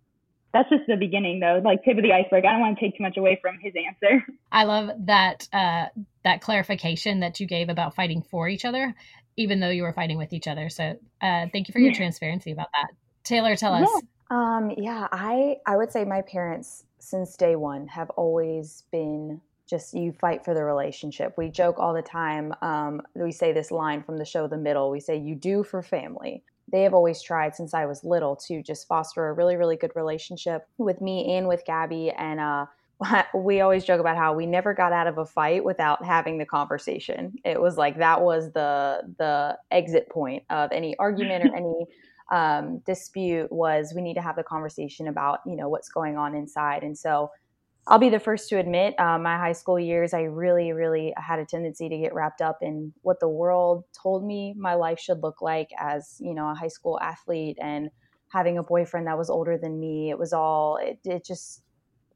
that's 0.57 0.71
just 0.71 0.83
the 0.87 0.97
beginning 0.97 1.41
though 1.41 1.61
like 1.65 1.83
tip 1.85 1.97
of 1.97 2.03
the 2.03 2.13
iceberg 2.13 2.45
i 2.45 2.53
don't 2.53 2.61
want 2.61 2.79
to 2.79 2.85
take 2.85 2.97
too 2.97 3.03
much 3.03 3.17
away 3.17 3.39
from 3.41 3.59
his 3.61 3.75
answer 3.77 4.25
i 4.53 4.65
love 4.65 4.91
that 5.07 5.49
uh, 5.53 5.87
that 6.25 6.41
clarification 6.41 7.21
that 7.21 7.41
you 7.41 7.47
gave 7.47 7.69
about 7.69 7.95
fighting 7.95 8.23
for 8.23 8.49
each 8.49 8.65
other 8.65 8.95
even 9.37 9.61
though 9.61 9.69
you 9.69 9.83
were 9.83 9.93
fighting 9.93 10.19
with 10.19 10.33
each 10.33 10.47
other 10.47 10.69
so 10.69 10.85
uh, 11.23 11.47
thank 11.53 11.69
you 11.69 11.73
for 11.73 11.79
your 11.79 11.93
yeah. 11.93 11.97
transparency 11.97 12.53
about 12.53 12.69
that 12.73 12.89
taylor 13.25 13.57
tell 13.57 13.75
us 13.75 13.89
yeah. 14.31 14.57
um 14.57 14.73
yeah 14.77 15.09
i 15.13 15.57
i 15.67 15.77
would 15.77 15.91
say 15.91 16.05
my 16.05 16.23
parents 16.23 16.85
since 16.99 17.37
day 17.37 17.57
one 17.57 17.87
have 17.87 18.11
always 18.11 18.85
been 18.91 19.41
just 19.69 19.95
you 19.95 20.13
fight 20.13 20.45
for 20.45 20.55
the 20.55 20.65
relationship. 20.65 21.35
We 21.37 21.49
joke 21.49 21.77
all 21.79 21.93
the 21.93 22.03
time. 22.03 22.55
Um, 22.63 23.03
we 23.15 23.33
say 23.33 23.53
this 23.53 23.71
line 23.71 24.03
from 24.03 24.17
the 24.17 24.25
show 24.25 24.47
The 24.47 24.57
Middle. 24.57 24.91
We 24.91 25.01
say, 25.01 25.17
You 25.17 25.35
do 25.35 25.63
for 25.63 25.83
family 25.83 26.43
they 26.71 26.83
have 26.83 26.95
always 26.95 27.23
tried 27.23 27.55
since 27.55 27.75
I 27.75 27.87
was 27.87 28.03
little 28.03 28.37
to 28.49 28.63
just 28.63 28.89
foster 28.89 29.29
a 29.29 29.33
really, 29.33 29.57
really 29.57 29.77
good 29.77 29.93
relationship 29.95 30.67
with 30.79 31.01
me 31.01 31.37
and 31.37 31.47
with 31.47 31.65
Gabby. 31.65 32.11
And 32.11 32.41
uh, 32.41 32.67
we 33.35 33.61
always 33.61 33.85
joke 33.85 34.01
about 34.01 34.17
how 34.17 34.35
we 34.35 34.47
never 34.47 34.75
got 34.75 34.93
out 34.93 35.07
of 35.07 35.19
a 35.19 35.27
fight 35.27 35.65
without 35.65 36.05
having 36.05 36.39
the 36.39 36.47
conversation. 36.47 37.35
It 37.45 37.61
was 37.61 37.77
like 37.77 37.99
that 37.99 38.21
was 38.21 38.53
the 38.53 39.03
the 39.19 39.59
exit 39.71 40.09
point 40.11 40.43
of 40.51 40.71
any 40.73 40.97
argument 40.99 41.45
or 41.45 41.57
any 41.57 41.87
um, 42.33 42.79
dispute 42.79 43.53
was 43.53 43.93
we 43.95 44.03
need 44.03 44.15
to 44.15 44.23
have 44.23 44.35
the 44.35 44.43
conversation 44.43 45.07
about 45.07 45.41
you 45.47 45.55
know 45.55 45.69
what's 45.69 45.89
going 45.89 46.17
on 46.17 46.35
inside. 46.35 46.83
And 46.83 46.99
so 46.99 47.31
I'll 47.89 47.99
be 47.99 48.09
the 48.09 48.19
first 48.19 48.49
to 48.49 48.59
admit, 48.59 48.99
uh, 48.99 49.19
my 49.19 49.37
high 49.37 49.53
school 49.53 49.79
years, 49.79 50.13
I 50.13 50.23
really, 50.23 50.73
really 50.73 51.15
had 51.17 51.39
a 51.39 51.45
tendency 51.45 51.89
to 51.89 51.99
get 51.99 52.15
wrapped 52.15 52.41
up 52.41 52.59
in 52.61 52.93
what 53.03 53.21
the 53.21 53.29
world 53.29 53.85
told 53.93 54.25
me 54.25 54.55
my 54.59 54.75
life 54.75 54.99
should 54.99 55.23
look 55.23 55.41
like 55.41 55.71
as, 55.79 56.17
you 56.19 56.35
know, 56.35 56.51
a 56.51 56.55
high 56.55 56.69
school 56.69 56.99
athlete 57.01 57.59
and 57.61 57.91
having 58.33 58.59
a 58.59 58.63
boyfriend 58.63 59.07
that 59.07 59.17
was 59.17 59.31
older 59.31 59.57
than 59.57 59.79
me. 59.79 60.11
It 60.11 60.19
was 60.19 60.33
all, 60.33 60.79
it, 60.79 60.99
it 61.05 61.25
just 61.25 61.63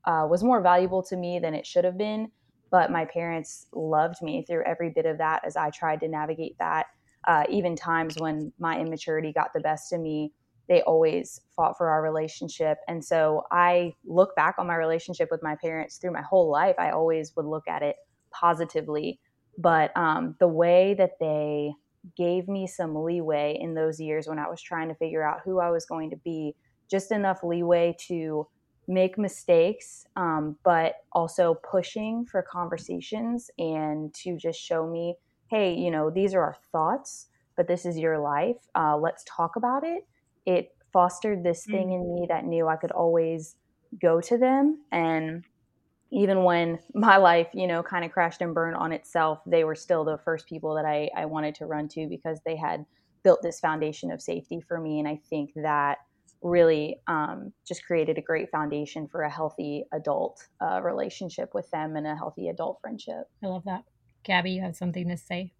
uh, 0.06 0.26
was 0.28 0.42
more 0.42 0.60
valuable 0.60 1.04
to 1.04 1.16
me 1.16 1.38
than 1.38 1.54
it 1.54 1.66
should 1.66 1.84
have 1.84 1.96
been. 1.96 2.32
But 2.72 2.90
my 2.90 3.04
parents 3.04 3.66
loved 3.72 4.22
me 4.22 4.44
through 4.44 4.64
every 4.64 4.90
bit 4.90 5.06
of 5.06 5.18
that 5.18 5.44
as 5.44 5.56
I 5.56 5.70
tried 5.70 6.00
to 6.00 6.08
navigate 6.08 6.58
that. 6.58 6.86
Uh, 7.28 7.44
even 7.48 7.76
times 7.76 8.16
when 8.18 8.52
my 8.58 8.80
immaturity 8.80 9.32
got 9.32 9.52
the 9.52 9.60
best 9.60 9.92
of 9.92 10.00
me, 10.00 10.32
they 10.70 10.82
always 10.82 11.40
fought 11.56 11.76
for 11.76 11.90
our 11.90 12.00
relationship. 12.00 12.78
And 12.86 13.04
so 13.04 13.42
I 13.50 13.92
look 14.04 14.36
back 14.36 14.54
on 14.56 14.68
my 14.68 14.76
relationship 14.76 15.28
with 15.28 15.42
my 15.42 15.56
parents 15.56 15.96
through 15.96 16.12
my 16.12 16.22
whole 16.22 16.48
life. 16.48 16.76
I 16.78 16.92
always 16.92 17.34
would 17.34 17.44
look 17.44 17.66
at 17.66 17.82
it 17.82 17.96
positively. 18.30 19.18
But 19.58 19.94
um, 19.96 20.36
the 20.38 20.46
way 20.46 20.94
that 20.94 21.18
they 21.18 21.72
gave 22.16 22.46
me 22.46 22.68
some 22.68 22.94
leeway 22.94 23.58
in 23.60 23.74
those 23.74 23.98
years 23.98 24.28
when 24.28 24.38
I 24.38 24.48
was 24.48 24.62
trying 24.62 24.86
to 24.88 24.94
figure 24.94 25.26
out 25.26 25.40
who 25.44 25.58
I 25.58 25.70
was 25.70 25.86
going 25.86 26.08
to 26.10 26.16
be, 26.18 26.54
just 26.88 27.10
enough 27.10 27.42
leeway 27.42 27.96
to 28.06 28.46
make 28.86 29.18
mistakes, 29.18 30.06
um, 30.14 30.56
but 30.62 30.94
also 31.12 31.54
pushing 31.68 32.24
for 32.26 32.42
conversations 32.42 33.50
and 33.58 34.14
to 34.14 34.36
just 34.36 34.60
show 34.60 34.86
me, 34.88 35.16
hey, 35.48 35.74
you 35.74 35.90
know, 35.90 36.10
these 36.10 36.32
are 36.32 36.42
our 36.42 36.56
thoughts, 36.70 37.26
but 37.56 37.66
this 37.66 37.84
is 37.84 37.98
your 37.98 38.20
life. 38.20 38.68
Uh, 38.76 38.96
let's 38.96 39.24
talk 39.26 39.56
about 39.56 39.82
it 39.82 40.04
it 40.46 40.74
fostered 40.92 41.42
this 41.42 41.64
thing 41.64 41.88
mm. 41.88 41.94
in 41.94 42.14
me 42.14 42.26
that 42.28 42.44
knew 42.44 42.68
I 42.68 42.76
could 42.76 42.90
always 42.90 43.56
go 44.00 44.20
to 44.20 44.38
them. 44.38 44.80
And 44.92 45.44
even 46.10 46.44
when 46.44 46.78
my 46.94 47.16
life, 47.16 47.48
you 47.52 47.66
know, 47.66 47.82
kind 47.82 48.04
of 48.04 48.12
crashed 48.12 48.42
and 48.42 48.54
burned 48.54 48.76
on 48.76 48.92
itself, 48.92 49.40
they 49.46 49.64
were 49.64 49.74
still 49.74 50.04
the 50.04 50.18
first 50.18 50.46
people 50.46 50.74
that 50.74 50.84
I, 50.84 51.10
I 51.16 51.26
wanted 51.26 51.54
to 51.56 51.66
run 51.66 51.88
to 51.88 52.08
because 52.08 52.40
they 52.44 52.56
had 52.56 52.84
built 53.22 53.42
this 53.42 53.60
foundation 53.60 54.10
of 54.10 54.20
safety 54.22 54.60
for 54.60 54.80
me. 54.80 54.98
And 54.98 55.06
I 55.06 55.20
think 55.28 55.52
that 55.56 55.98
really 56.42 56.96
um, 57.06 57.52
just 57.66 57.84
created 57.84 58.16
a 58.16 58.22
great 58.22 58.50
foundation 58.50 59.06
for 59.06 59.22
a 59.22 59.30
healthy 59.30 59.84
adult 59.92 60.46
uh, 60.60 60.80
relationship 60.82 61.52
with 61.54 61.70
them 61.70 61.96
and 61.96 62.06
a 62.06 62.16
healthy 62.16 62.48
adult 62.48 62.80
friendship. 62.80 63.28
I 63.42 63.48
love 63.48 63.64
that. 63.64 63.84
Gabby, 64.22 64.52
you 64.52 64.62
have 64.62 64.76
something 64.76 65.08
to 65.08 65.16
say? 65.16 65.52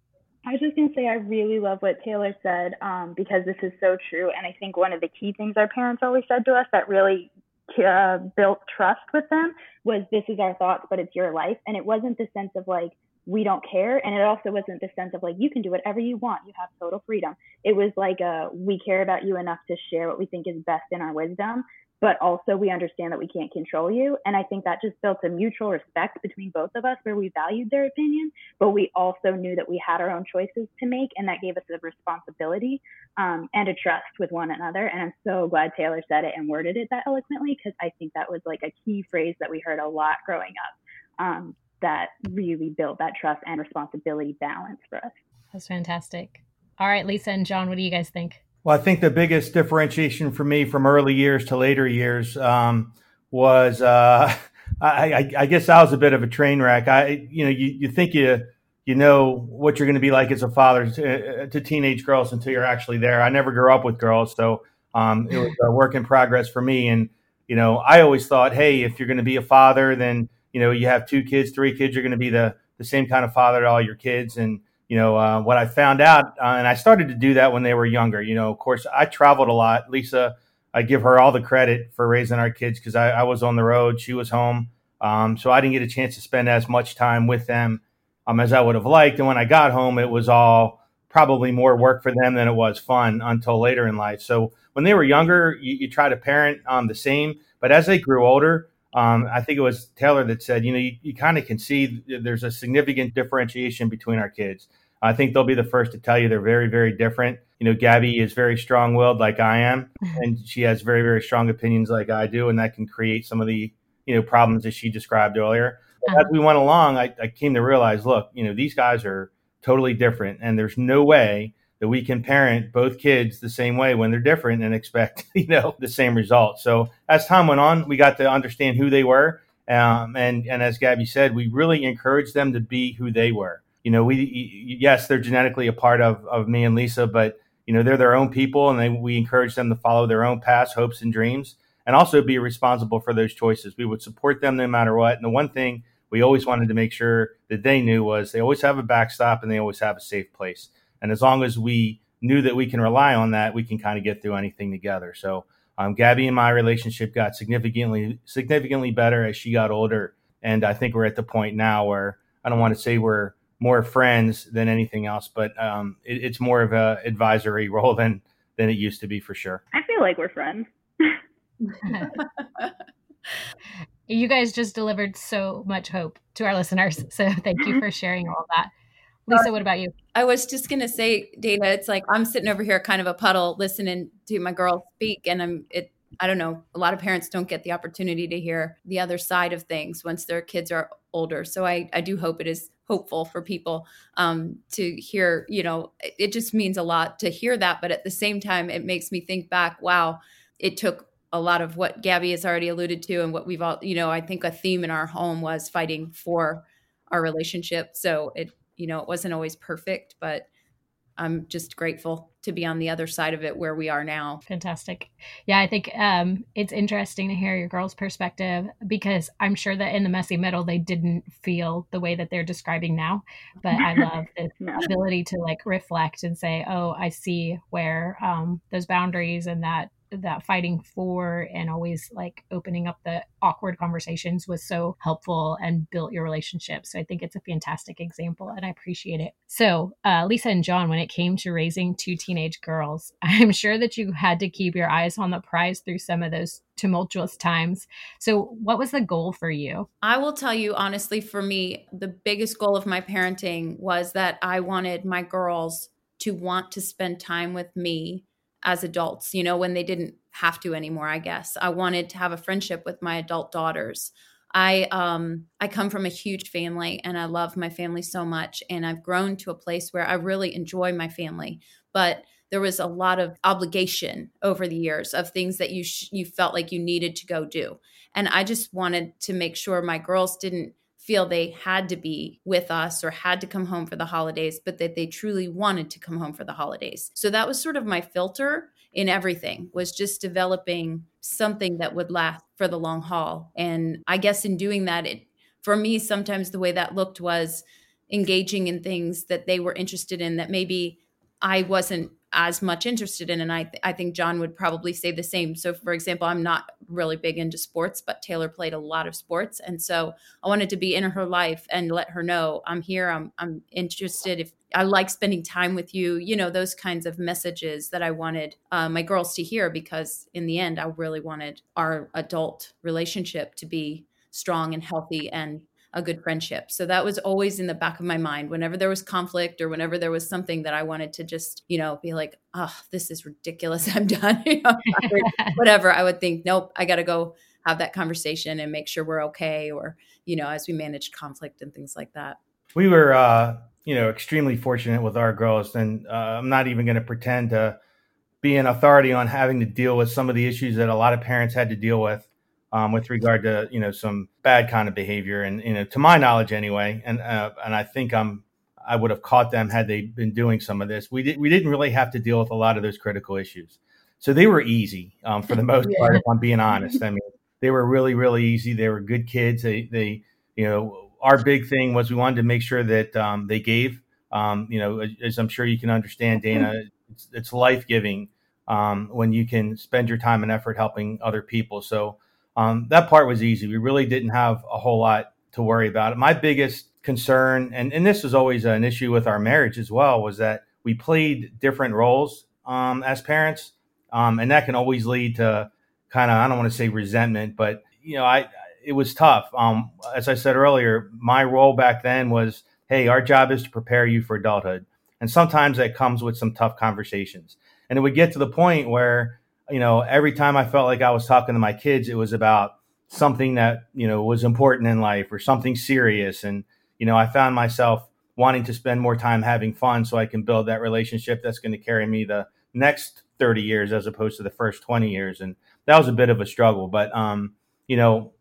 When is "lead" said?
395.05-395.37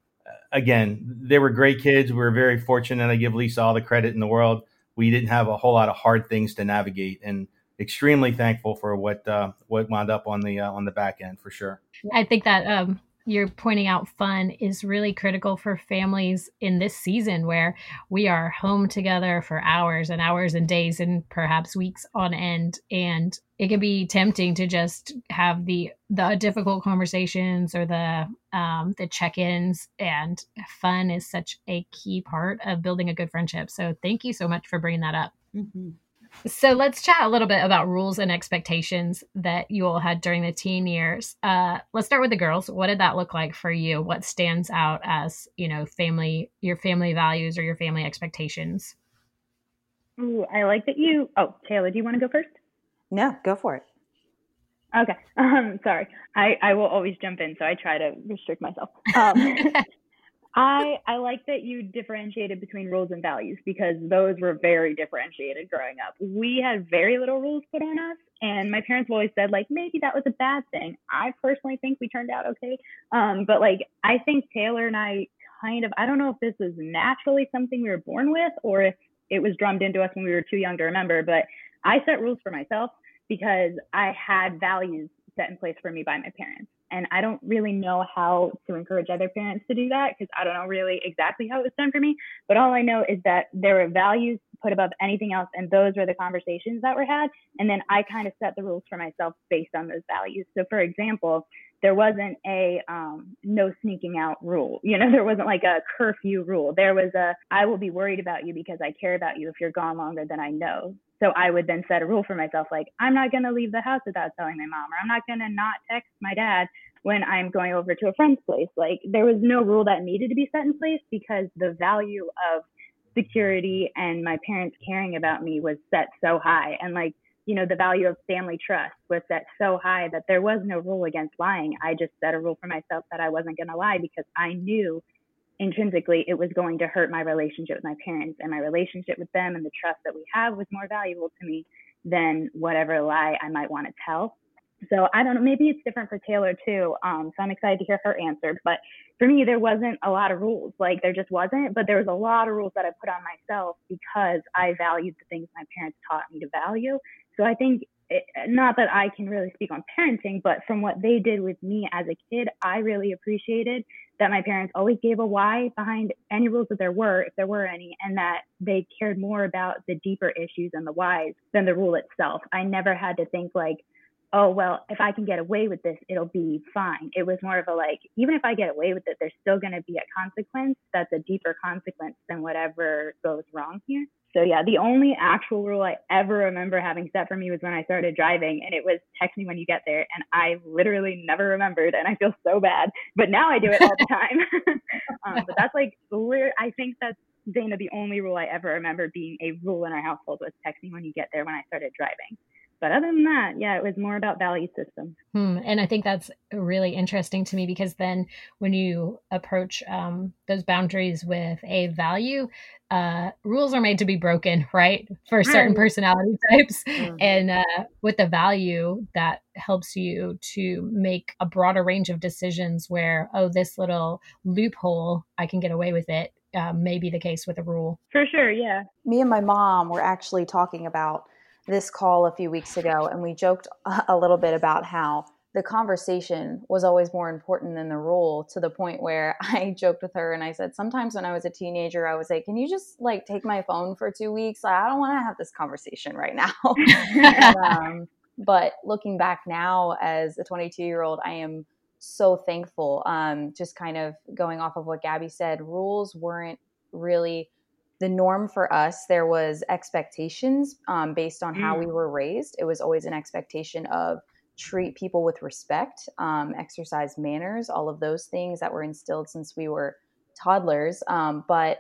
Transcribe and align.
again, 0.53 1.19
they 1.23 1.39
were 1.39 1.51
great 1.51 1.81
kids. 1.81 2.13
We 2.13 2.19
were 2.19 2.31
very 2.31 2.59
fortunate. 2.59 3.11
I 3.11 3.17
give 3.17 3.35
Lisa 3.35 3.63
all 3.63 3.75
the 3.75 3.81
credit 3.81 4.15
in 4.15 4.21
the 4.21 4.27
world. 4.27 4.63
We 4.97 5.11
didn't 5.11 5.29
have 5.29 5.49
a 5.49 5.57
whole 5.57 5.75
lot 5.75 5.89
of 5.89 5.97
hard 5.97 6.29
things 6.29 6.55
to 6.55 6.65
navigate. 6.65 7.21
And, 7.23 7.49
extremely 7.81 8.33
thankful 8.33 8.77
for 8.77 8.95
what 8.95 9.27
uh, 9.27 9.53
what 9.67 9.89
wound 9.91 10.11
up 10.11 10.27
on 10.27 10.41
the 10.41 10.61
uh, 10.61 10.71
on 10.71 10.85
the 10.85 10.91
back 10.91 11.19
end 11.21 11.41
for 11.41 11.51
sure. 11.51 11.81
I 12.13 12.25
think 12.25 12.45
that 12.45 12.67
um, 12.67 13.01
you're 13.27 13.49
pointing 13.49 13.87
out 13.87 14.09
fun 14.09 14.51
is 14.51 14.83
really 14.83 15.13
critical 15.13 15.57
for 15.57 15.77
families 15.77 16.51
in 16.61 16.79
this 16.79 16.97
season 16.97 17.47
where 17.47 17.77
we 18.09 18.29
are 18.29 18.51
home 18.51 18.89
together 18.89 19.43
for 19.43 19.63
hours 19.63 20.11
and 20.11 20.21
hours 20.21 20.55
and 20.55 20.67
days 20.67 21.01
and 21.01 21.29
perhaps 21.29 21.77
weeks 21.77 22.07
on 22.15 22.35
end 22.35 22.79
and 22.91 23.39
it 23.59 23.69
can 23.69 23.79
be 23.79 24.07
tempting 24.07 24.55
to 24.55 24.67
just 24.67 25.13
have 25.31 25.67
the 25.67 25.93
the 26.09 26.35
difficult 26.37 26.83
conversations 26.83 27.75
or 27.75 27.85
the 27.87 28.27
um, 28.53 28.95
the 28.99 29.07
check-ins 29.07 29.89
and 29.99 30.45
fun 30.81 31.11
is 31.11 31.31
such 31.31 31.59
a 31.69 31.87
key 31.93 32.23
part 32.23 32.59
of 32.65 32.83
building 32.83 33.11
a 33.11 33.15
good 33.15 33.31
friendship 33.31 33.71
so 33.71 33.95
thank 34.03 34.25
you 34.25 34.33
so 34.33 34.49
much 34.49 34.67
for 34.67 34.79
bringing 34.79 35.01
that 35.01 35.15
up 35.15 35.33
mm-hmm. 35.55 35.91
So 36.47 36.73
let's 36.73 37.03
chat 37.03 37.23
a 37.23 37.29
little 37.29 37.49
bit 37.49 37.63
about 37.65 37.89
rules 37.89 38.19
and 38.19 38.31
expectations 38.31 39.23
that 39.35 39.71
you 39.71 39.87
all 39.87 39.99
had 39.99 40.21
during 40.21 40.43
the 40.43 40.53
teen 40.53 40.87
years. 40.87 41.37
Uh, 41.43 41.79
let's 41.93 42.07
start 42.07 42.23
with 42.23 42.31
the 42.31 42.37
girls. 42.37 42.71
What 42.71 42.87
did 42.87 43.01
that 43.01 43.17
look 43.17 43.35
like 43.35 43.55
for 43.55 43.71
you? 43.71 44.01
What 44.01 44.25
stands 44.25 44.71
out 44.71 45.01
as 45.05 45.49
you 45.57 45.69
know 45.69 45.87
family, 45.87 46.51
your 46.61 46.77
family 46.77 47.13
values 47.13 47.59
or 47.59 47.63
your 47.63 47.77
family 47.77 48.05
expectations? 48.05 48.97
Ooh, 50.21 50.45
I 50.53 50.65
like 50.65 50.87
that 50.87 50.99
you. 50.99 51.31
Oh, 51.37 51.55
Taylor, 51.69 51.91
do 51.91 51.99
you 51.99 52.05
want 52.05 52.15
to 52.15 52.21
go 52.21 52.29
first? 52.29 52.49
No, 53.11 53.37
go 53.45 53.57
for 53.57 53.77
it. 53.77 53.85
Okay. 54.97 55.17
Um, 55.37 55.81
sorry. 55.83 56.07
I, 56.37 56.59
I 56.63 56.75
will 56.75 56.87
always 56.87 57.17
jump 57.23 57.41
in, 57.41 57.57
so 57.59 57.65
I 57.65 57.75
try 57.75 57.97
to 57.97 58.13
restrict 58.27 58.61
myself. 58.61 58.91
Um, 59.17 59.35
I 60.55 60.99
I 61.07 61.17
like 61.17 61.47
that 61.47 61.63
you 61.63 61.83
differentiated 61.83 62.61
between 62.61 62.91
rules 62.91 63.13
and 63.13 63.23
values 63.23 63.59
because 63.65 63.95
those 64.01 64.37
were 64.41 64.55
very 64.55 64.95
differentiated 64.95 65.71
growing 65.71 65.97
up. 66.07 66.15
We 66.21 66.61
had 66.63 66.91
very 66.91 67.19
little 67.19 67.41
rules 67.41 67.63
put 67.71 67.83
on 67.83 67.99
us, 67.99 68.17
and 68.43 68.71
my 68.71 68.81
parents 68.81 69.11
always 69.11 69.31
said 69.37 69.53
like 69.53 69.67
maybe 69.71 70.01
that 70.01 70.15
was 70.15 70.25
a 70.27 70.31
bad 70.31 70.65
thing. 70.73 70.97
I 71.09 71.33
personally 71.41 71.77
think 71.77 71.99
we 72.01 72.09
turned 72.09 72.31
out 72.31 72.47
okay, 72.47 72.79
um, 73.13 73.45
but 73.45 73.61
like 73.61 73.89
I 74.03 74.19
think 74.19 74.47
Taylor 74.53 74.89
and 74.89 74.97
I 74.97 75.29
kind 75.61 75.85
of 75.85 75.93
I 75.97 76.07
don't 76.07 76.19
know 76.19 76.31
if 76.31 76.41
this 76.41 76.55
was 76.59 76.73
naturally 76.77 77.49
something 77.53 77.83
we 77.83 77.91
were 77.91 77.99
born 77.99 78.33
with 78.33 78.53
or 78.65 78.83
if 78.83 78.95
it 79.29 79.41
was 79.41 79.55
drummed 79.57 79.83
into 79.83 80.03
us 80.03 80.11
when 80.15 80.25
we 80.25 80.33
were 80.33 80.43
too 80.43 80.57
young 80.57 80.77
to 80.79 80.85
remember. 80.85 81.23
But 81.23 81.45
I 81.85 82.05
set 82.05 82.21
rules 82.21 82.39
for 82.43 82.51
myself 82.51 82.91
because 83.29 83.73
I 83.93 84.13
had 84.13 84.59
values 84.59 85.09
set 85.37 85.49
in 85.49 85.57
place 85.57 85.77
for 85.81 85.93
me 85.93 86.03
by 86.03 86.19
my 86.19 86.33
parents. 86.37 86.71
And 86.91 87.07
I 87.11 87.21
don't 87.21 87.41
really 87.43 87.73
know 87.73 88.05
how 88.15 88.53
to 88.67 88.75
encourage 88.75 89.09
other 89.11 89.29
parents 89.29 89.65
to 89.69 89.75
do 89.75 89.89
that 89.89 90.15
because 90.19 90.31
I 90.39 90.45
don't 90.45 90.55
know 90.55 90.67
really 90.67 91.01
exactly 91.05 91.49
how 91.49 91.61
it 91.61 91.65
was 91.65 91.73
done 91.79 91.93
for 91.93 92.01
me. 92.01 92.17
But 92.49 92.57
all 92.57 92.73
I 92.73 92.83
know 92.83 93.05
is 93.09 93.19
that 93.25 93.47
there 93.53 93.77
were 93.77 93.89
values 93.89 94.39
put 94.63 94.73
above 94.73 94.91
anything 95.01 95.33
else. 95.33 95.49
And 95.55 95.71
those 95.71 95.95
were 95.97 96.07
the 96.07 96.15
conversations 96.15 96.83
that 96.83 96.97
were 96.97 97.05
had. 97.05 97.31
And 97.59 97.69
then 97.69 97.83
I 97.89 98.03
kind 98.03 98.27
of 98.27 98.33
set 98.43 98.55
the 98.57 98.63
rules 98.63 98.83
for 98.89 98.99
myself 98.99 99.35
based 99.49 99.75
on 99.75 99.89
those 99.89 100.03
values. 100.09 100.47
So, 100.57 100.65
for 100.69 100.81
example, 100.81 101.47
there 101.83 101.95
wasn't 101.95 102.37
a 102.47 102.83
um, 102.89 103.37
no 103.43 103.73
sneaking 103.83 104.19
out 104.19 104.45
rule. 104.45 104.81
You 104.83 104.99
know, 104.99 105.11
there 105.13 105.25
wasn't 105.25 105.47
like 105.47 105.65
a 105.65 105.81
curfew 105.97 106.43
rule. 106.43 106.75
There 106.75 106.95
was 106.95 107.15
a 107.15 107.35
I 107.51 107.67
will 107.67 107.79
be 107.79 107.91
worried 107.91 108.21
about 108.21 108.47
you 108.47 108.55
because 108.55 108.79
I 108.83 108.93
care 108.93 109.15
about 109.15 109.39
you 109.39 109.49
if 109.49 109.55
you're 109.61 109.71
gone 109.71 109.97
longer 109.97 110.25
than 110.29 110.41
I 110.41 110.51
know. 110.51 110.95
So 111.23 111.33
I 111.37 111.51
would 111.51 111.67
then 111.67 111.85
set 111.89 112.03
a 112.03 112.07
rule 112.07 112.25
for 112.27 112.35
myself 112.35 112.69
like 112.71 112.87
I'm 112.99 113.15
not 113.15 113.31
going 113.31 113.45
to 113.45 113.53
leave 113.53 113.73
the 113.73 113.81
house 113.81 114.01
without 114.07 114.31
telling 114.39 114.57
my 114.57 114.67
mom 114.67 114.91
or 114.91 114.97
I'm 115.01 115.09
not 115.09 115.23
going 115.27 115.41
to 115.41 115.49
not 115.49 115.75
text 115.91 116.11
my 116.21 116.35
dad 116.35 116.67
when 117.03 117.23
I'm 117.25 117.51
going 117.51 117.73
over 117.73 117.95
to 117.95 118.09
a 118.09 118.13
friend's 118.15 118.41
place. 118.47 118.69
Like 118.77 119.01
there 119.05 119.25
was 119.25 119.37
no 119.41 119.63
rule 119.63 119.85
that 119.85 120.03
needed 120.03 120.29
to 120.29 120.35
be 120.35 120.49
set 120.53 120.63
in 120.63 120.79
place 120.79 121.01
because 121.11 121.47
the 121.57 121.77
value 121.79 122.27
of 122.55 122.65
security 123.17 123.91
and 123.97 124.23
my 124.23 124.39
parents 124.47 124.77
caring 124.87 125.17
about 125.17 125.43
me 125.43 125.61
was 125.61 125.77
set 125.91 126.09
so 126.23 126.39
high 126.43 126.79
and 126.81 126.95
like 126.95 127.15
you 127.47 127.57
know, 127.57 127.67
the 127.67 127.75
value 127.75 128.07
of 128.07 128.17
family 128.29 128.59
trust 128.65 128.95
was 129.09 129.23
set 129.27 129.45
so 129.61 129.81
high 129.83 130.09
that 130.13 130.23
there 130.29 130.41
was 130.41 130.61
no 130.65 130.79
rule 130.79 131.05
against 131.05 131.35
lying. 131.39 131.75
I 131.83 131.95
just 131.95 132.13
set 132.23 132.35
a 132.35 132.39
rule 132.39 132.57
for 132.61 132.69
myself 132.69 133.05
that 133.11 133.19
I 133.19 133.29
wasn't 133.29 133.57
going 133.57 133.67
to 133.69 133.77
lie 133.77 133.99
because 134.01 134.25
I 134.37 134.53
knew 134.53 135.03
intrinsically 135.61 136.25
it 136.27 136.35
was 136.35 136.51
going 136.55 136.79
to 136.79 136.87
hurt 136.89 137.11
my 137.11 137.21
relationship 137.21 137.77
with 137.77 137.85
my 137.85 137.95
parents 138.05 138.39
and 138.41 138.51
my 138.51 138.59
relationship 138.59 139.19
with 139.19 139.31
them 139.33 139.55
and 139.55 139.65
the 139.65 139.71
trust 139.79 139.99
that 140.05 140.15
we 140.15 140.25
have 140.33 140.57
was 140.57 140.67
more 140.73 140.89
valuable 140.89 141.31
to 141.41 141.47
me 141.47 141.65
than 142.05 142.49
whatever 142.55 143.01
lie 143.03 143.37
I 143.41 143.49
might 143.51 143.71
want 143.71 143.87
to 143.87 143.93
tell. 144.05 144.37
So 144.89 145.09
I 145.13 145.23
don't 145.23 145.35
know, 145.35 145.43
maybe 145.43 145.69
it's 145.69 145.81
different 145.85 146.09
for 146.09 146.19
Taylor 146.19 146.57
too. 146.67 146.97
Um, 147.05 147.31
so 147.37 147.43
I'm 147.43 147.51
excited 147.51 147.79
to 147.81 147.85
hear 147.85 148.01
her 148.03 148.19
answer. 148.19 148.59
But 148.65 148.79
for 149.19 149.29
me, 149.29 149.45
there 149.45 149.59
wasn't 149.59 149.99
a 150.03 150.11
lot 150.11 150.33
of 150.33 150.41
rules. 150.41 150.73
Like 150.79 151.03
there 151.03 151.13
just 151.13 151.31
wasn't, 151.31 151.75
but 151.75 151.87
there 151.87 151.99
was 151.99 152.07
a 152.09 152.15
lot 152.15 152.49
of 152.49 152.55
rules 152.55 152.73
that 152.75 152.87
I 152.87 152.91
put 152.99 153.11
on 153.11 153.21
myself 153.23 153.77
because 153.91 154.41
I 154.57 154.75
valued 154.79 155.15
the 155.19 155.27
things 155.29 155.47
my 155.55 155.65
parents 155.77 155.99
taught 156.11 156.23
me 156.33 156.41
to 156.41 156.49
value. 156.49 156.99
So 157.39 157.45
I 157.45 157.55
think 157.55 157.83
it, 158.11 158.25
not 158.49 158.77
that 158.77 158.89
I 158.93 159.09
can 159.09 159.29
really 159.29 159.53
speak 159.55 159.71
on 159.71 159.85
parenting, 159.99 160.43
but 160.43 160.59
from 160.67 160.83
what 160.83 161.01
they 161.01 161.21
did 161.21 161.41
with 161.41 161.63
me 161.63 161.89
as 161.93 162.07
a 162.07 162.17
kid, 162.31 162.49
I 162.63 162.79
really 162.79 163.13
appreciated 163.13 163.85
that 164.19 164.31
my 164.31 164.43
parents 164.43 164.73
always 164.75 164.99
gave 165.03 165.19
a 165.19 165.27
why 165.27 165.71
behind 165.77 166.13
any 166.31 166.49
rules 166.49 166.67
that 166.69 166.79
there 166.79 166.93
were, 166.93 167.23
if 167.23 167.35
there 167.37 167.47
were 167.47 167.65
any, 167.65 167.97
and 168.05 168.19
that 168.19 168.43
they 168.61 168.87
cared 168.99 169.19
more 169.19 169.45
about 169.45 169.77
the 169.89 169.95
deeper 170.05 170.29
issues 170.29 170.73
and 170.75 170.87
the 170.87 170.93
whys 170.93 171.33
than 171.55 171.65
the 171.65 171.75
rule 171.75 171.95
itself. 171.95 172.43
I 172.53 172.65
never 172.65 172.95
had 172.95 173.17
to 173.17 173.27
think 173.27 173.53
like, 173.55 173.79
oh, 174.33 174.51
well, 174.51 174.85
if 174.89 175.01
I 175.01 175.13
can 175.13 175.25
get 175.25 175.39
away 175.39 175.69
with 175.69 175.83
this, 175.83 175.97
it'll 176.09 176.27
be 176.27 176.63
fine. 176.75 177.11
It 177.15 177.27
was 177.27 177.39
more 177.43 177.59
of 177.59 177.67
a 177.69 177.75
like, 177.75 178.01
even 178.17 178.35
if 178.35 178.45
I 178.45 178.55
get 178.55 178.71
away 178.71 178.93
with 178.93 179.05
it, 179.07 179.17
there's 179.21 179.33
still 179.41 179.59
going 179.59 179.73
to 179.73 179.83
be 179.83 179.97
a 179.97 180.05
consequence 180.17 180.77
that's 180.93 181.13
a 181.13 181.19
deeper 181.21 181.57
consequence 181.65 182.17
than 182.29 182.43
whatever 182.43 183.15
goes 183.25 183.43
wrong 183.53 183.81
here. 183.87 184.07
So 184.37 184.43
yeah, 184.43 184.63
the 184.65 184.79
only 184.79 185.17
actual 185.21 185.65
rule 185.65 185.83
I 185.83 185.97
ever 186.11 186.35
remember 186.35 186.81
having 186.81 187.11
set 187.13 187.29
for 187.29 187.37
me 187.37 187.51
was 187.51 187.59
when 187.63 187.73
I 187.73 187.83
started 187.85 188.15
driving 188.15 188.63
and 188.65 188.75
it 188.75 188.85
was 188.85 189.01
text 189.21 189.37
me 189.37 189.47
when 189.47 189.59
you 189.59 189.67
get 189.67 189.83
there 189.87 190.07
and 190.15 190.25
I 190.33 190.57
literally 190.65 191.23
never 191.27 191.49
remembered 191.49 191.95
and 191.95 192.07
I 192.07 192.15
feel 192.15 192.33
so 192.47 192.61
bad. 192.61 192.91
But 193.17 193.31
now 193.31 193.51
I 193.51 193.59
do 193.59 193.71
it 193.71 193.83
all 193.83 193.89
the 193.99 194.07
time. 194.09 194.39
um, 195.27 195.45
but 195.47 195.57
that's 195.57 195.75
like 195.75 195.99
I 196.13 196.71
think 196.77 196.97
that's 197.01 197.17
Dana 197.53 197.77
the 197.77 197.91
only 197.93 198.21
rule 198.21 198.37
I 198.37 198.45
ever 198.45 198.69
remember 198.69 199.11
being 199.13 199.37
a 199.43 199.53
rule 199.65 199.85
in 199.85 199.93
our 199.93 200.03
household 200.03 200.39
was 200.41 200.53
text 200.65 200.83
me 200.83 200.93
when 200.93 201.05
you 201.05 201.13
get 201.13 201.29
there 201.33 201.45
when 201.45 201.55
I 201.55 201.63
started 201.69 201.93
driving 201.97 202.37
but 202.81 202.93
other 202.93 203.07
than 203.07 203.25
that, 203.25 203.53
yeah, 203.59 203.77
it 203.77 203.83
was 203.83 203.97
more 203.97 204.17
about 204.17 204.39
value 204.39 204.69
systems. 204.75 205.15
Hmm. 205.33 205.59
And 205.65 205.81
I 205.81 205.87
think 205.87 206.03
that's 206.03 206.31
really 206.53 206.95
interesting 206.95 207.45
to 207.47 207.57
me 207.57 207.67
because 207.67 207.95
then 207.95 208.27
when 208.59 208.73
you 208.73 209.21
approach 209.31 209.83
um, 209.89 210.33
those 210.49 210.63
boundaries 210.63 211.25
with 211.25 211.59
a 211.63 211.89
value, 211.89 212.49
uh, 212.91 213.31
rules 213.45 213.75
are 213.75 213.81
made 213.81 213.99
to 213.99 214.05
be 214.05 214.17
broken, 214.17 214.67
right? 214.73 215.07
For 215.29 215.45
certain 215.45 215.75
personality 215.75 216.37
types. 216.51 216.83
Mm-hmm. 216.85 217.17
And 217.21 217.51
uh, 217.51 217.85
with 218.03 218.17
the 218.17 218.27
value, 218.27 219.07
that 219.15 219.43
helps 219.57 219.95
you 219.95 220.39
to 220.55 220.89
make 220.93 221.35
a 221.39 221.47
broader 221.47 221.85
range 221.85 222.09
of 222.09 222.19
decisions 222.19 222.89
where, 222.89 223.29
oh, 223.35 223.49
this 223.49 223.77
little 223.77 224.23
loophole, 224.45 225.25
I 225.37 225.47
can 225.47 225.61
get 225.61 225.71
away 225.71 225.93
with 225.93 226.09
it. 226.09 226.33
Uh, 226.53 226.73
may 226.73 226.99
be 226.99 227.11
the 227.11 227.21
case 227.21 227.47
with 227.47 227.59
a 227.59 227.63
rule. 227.63 228.01
For 228.11 228.27
sure, 228.27 228.51
yeah. 228.51 228.83
Me 229.05 229.21
and 229.21 229.31
my 229.31 229.41
mom 229.41 229.89
were 229.89 230.03
actually 230.03 230.45
talking 230.45 230.85
about 230.85 231.23
this 231.67 231.91
call 231.91 232.27
a 232.27 232.33
few 232.33 232.51
weeks 232.51 232.77
ago, 232.77 233.07
and 233.11 233.23
we 233.23 233.35
joked 233.35 233.69
a 234.09 234.17
little 234.17 234.37
bit 234.37 234.55
about 234.55 234.85
how 234.85 235.27
the 235.53 235.63
conversation 235.63 236.63
was 236.69 236.85
always 236.85 237.13
more 237.13 237.29
important 237.29 237.75
than 237.75 237.89
the 237.89 237.97
rule 237.97 238.45
to 238.45 238.61
the 238.61 238.71
point 238.71 239.03
where 239.03 239.37
I 239.41 239.75
joked 239.77 240.03
with 240.03 240.13
her 240.15 240.33
and 240.33 240.45
I 240.45 240.53
said, 240.53 240.75
sometimes 240.75 241.15
when 241.15 241.25
I 241.25 241.33
was 241.33 241.45
a 241.45 241.51
teenager, 241.51 242.07
I 242.07 242.17
would 242.17 242.27
say, 242.27 242.41
Can 242.41 242.57
you 242.57 242.69
just 242.69 243.01
like 243.01 243.27
take 243.27 243.45
my 243.45 243.63
phone 243.63 243.97
for 243.97 244.11
two 244.11 244.33
weeks? 244.33 244.65
I 244.65 244.89
don't 244.89 245.01
want 245.01 245.19
to 245.19 245.25
have 245.25 245.37
this 245.39 245.51
conversation 245.51 246.17
right 246.17 246.35
now. 246.35 246.53
um, 247.65 248.09
but 248.39 248.75
looking 248.85 249.19
back 249.19 249.43
now 249.47 249.97
as 250.01 250.39
a 250.39 250.45
22 250.45 250.83
year 250.83 251.03
old, 251.03 251.21
I 251.25 251.33
am 251.33 251.67
so 251.99 252.37
thankful. 252.37 253.03
Um, 253.05 253.53
just 253.53 253.77
kind 253.77 253.97
of 253.97 254.15
going 254.35 254.61
off 254.61 254.77
of 254.77 254.87
what 254.87 255.03
Gabby 255.03 255.29
said, 255.29 255.61
rules 255.61 256.15
weren't 256.15 256.59
really 256.93 257.51
the 258.01 258.09
norm 258.09 258.49
for 258.49 258.73
us 258.73 259.05
there 259.07 259.27
was 259.27 259.63
expectations 259.69 260.77
um, 260.89 261.15
based 261.15 261.43
on 261.43 261.55
how 261.55 261.79
we 261.79 261.85
mm. 261.85 261.93
were 261.93 262.11
raised. 262.11 262.57
It 262.59 262.65
was 262.65 262.81
always 262.81 263.05
an 263.05 263.13
expectation 263.13 263.87
of 263.87 264.19
treat 264.59 264.95
people 264.95 265.23
with 265.23 265.41
respect 265.43 266.09
um, 266.19 266.55
exercise 266.59 267.17
manners 267.17 267.71
all 267.71 267.89
of 267.89 268.01
those 268.01 268.27
things 268.27 268.61
that 268.61 268.73
were 268.73 268.83
instilled 268.83 269.29
since 269.29 269.57
we 269.57 269.69
were 269.69 269.97
toddlers. 270.43 271.03
Um, 271.09 271.45
but 271.47 271.79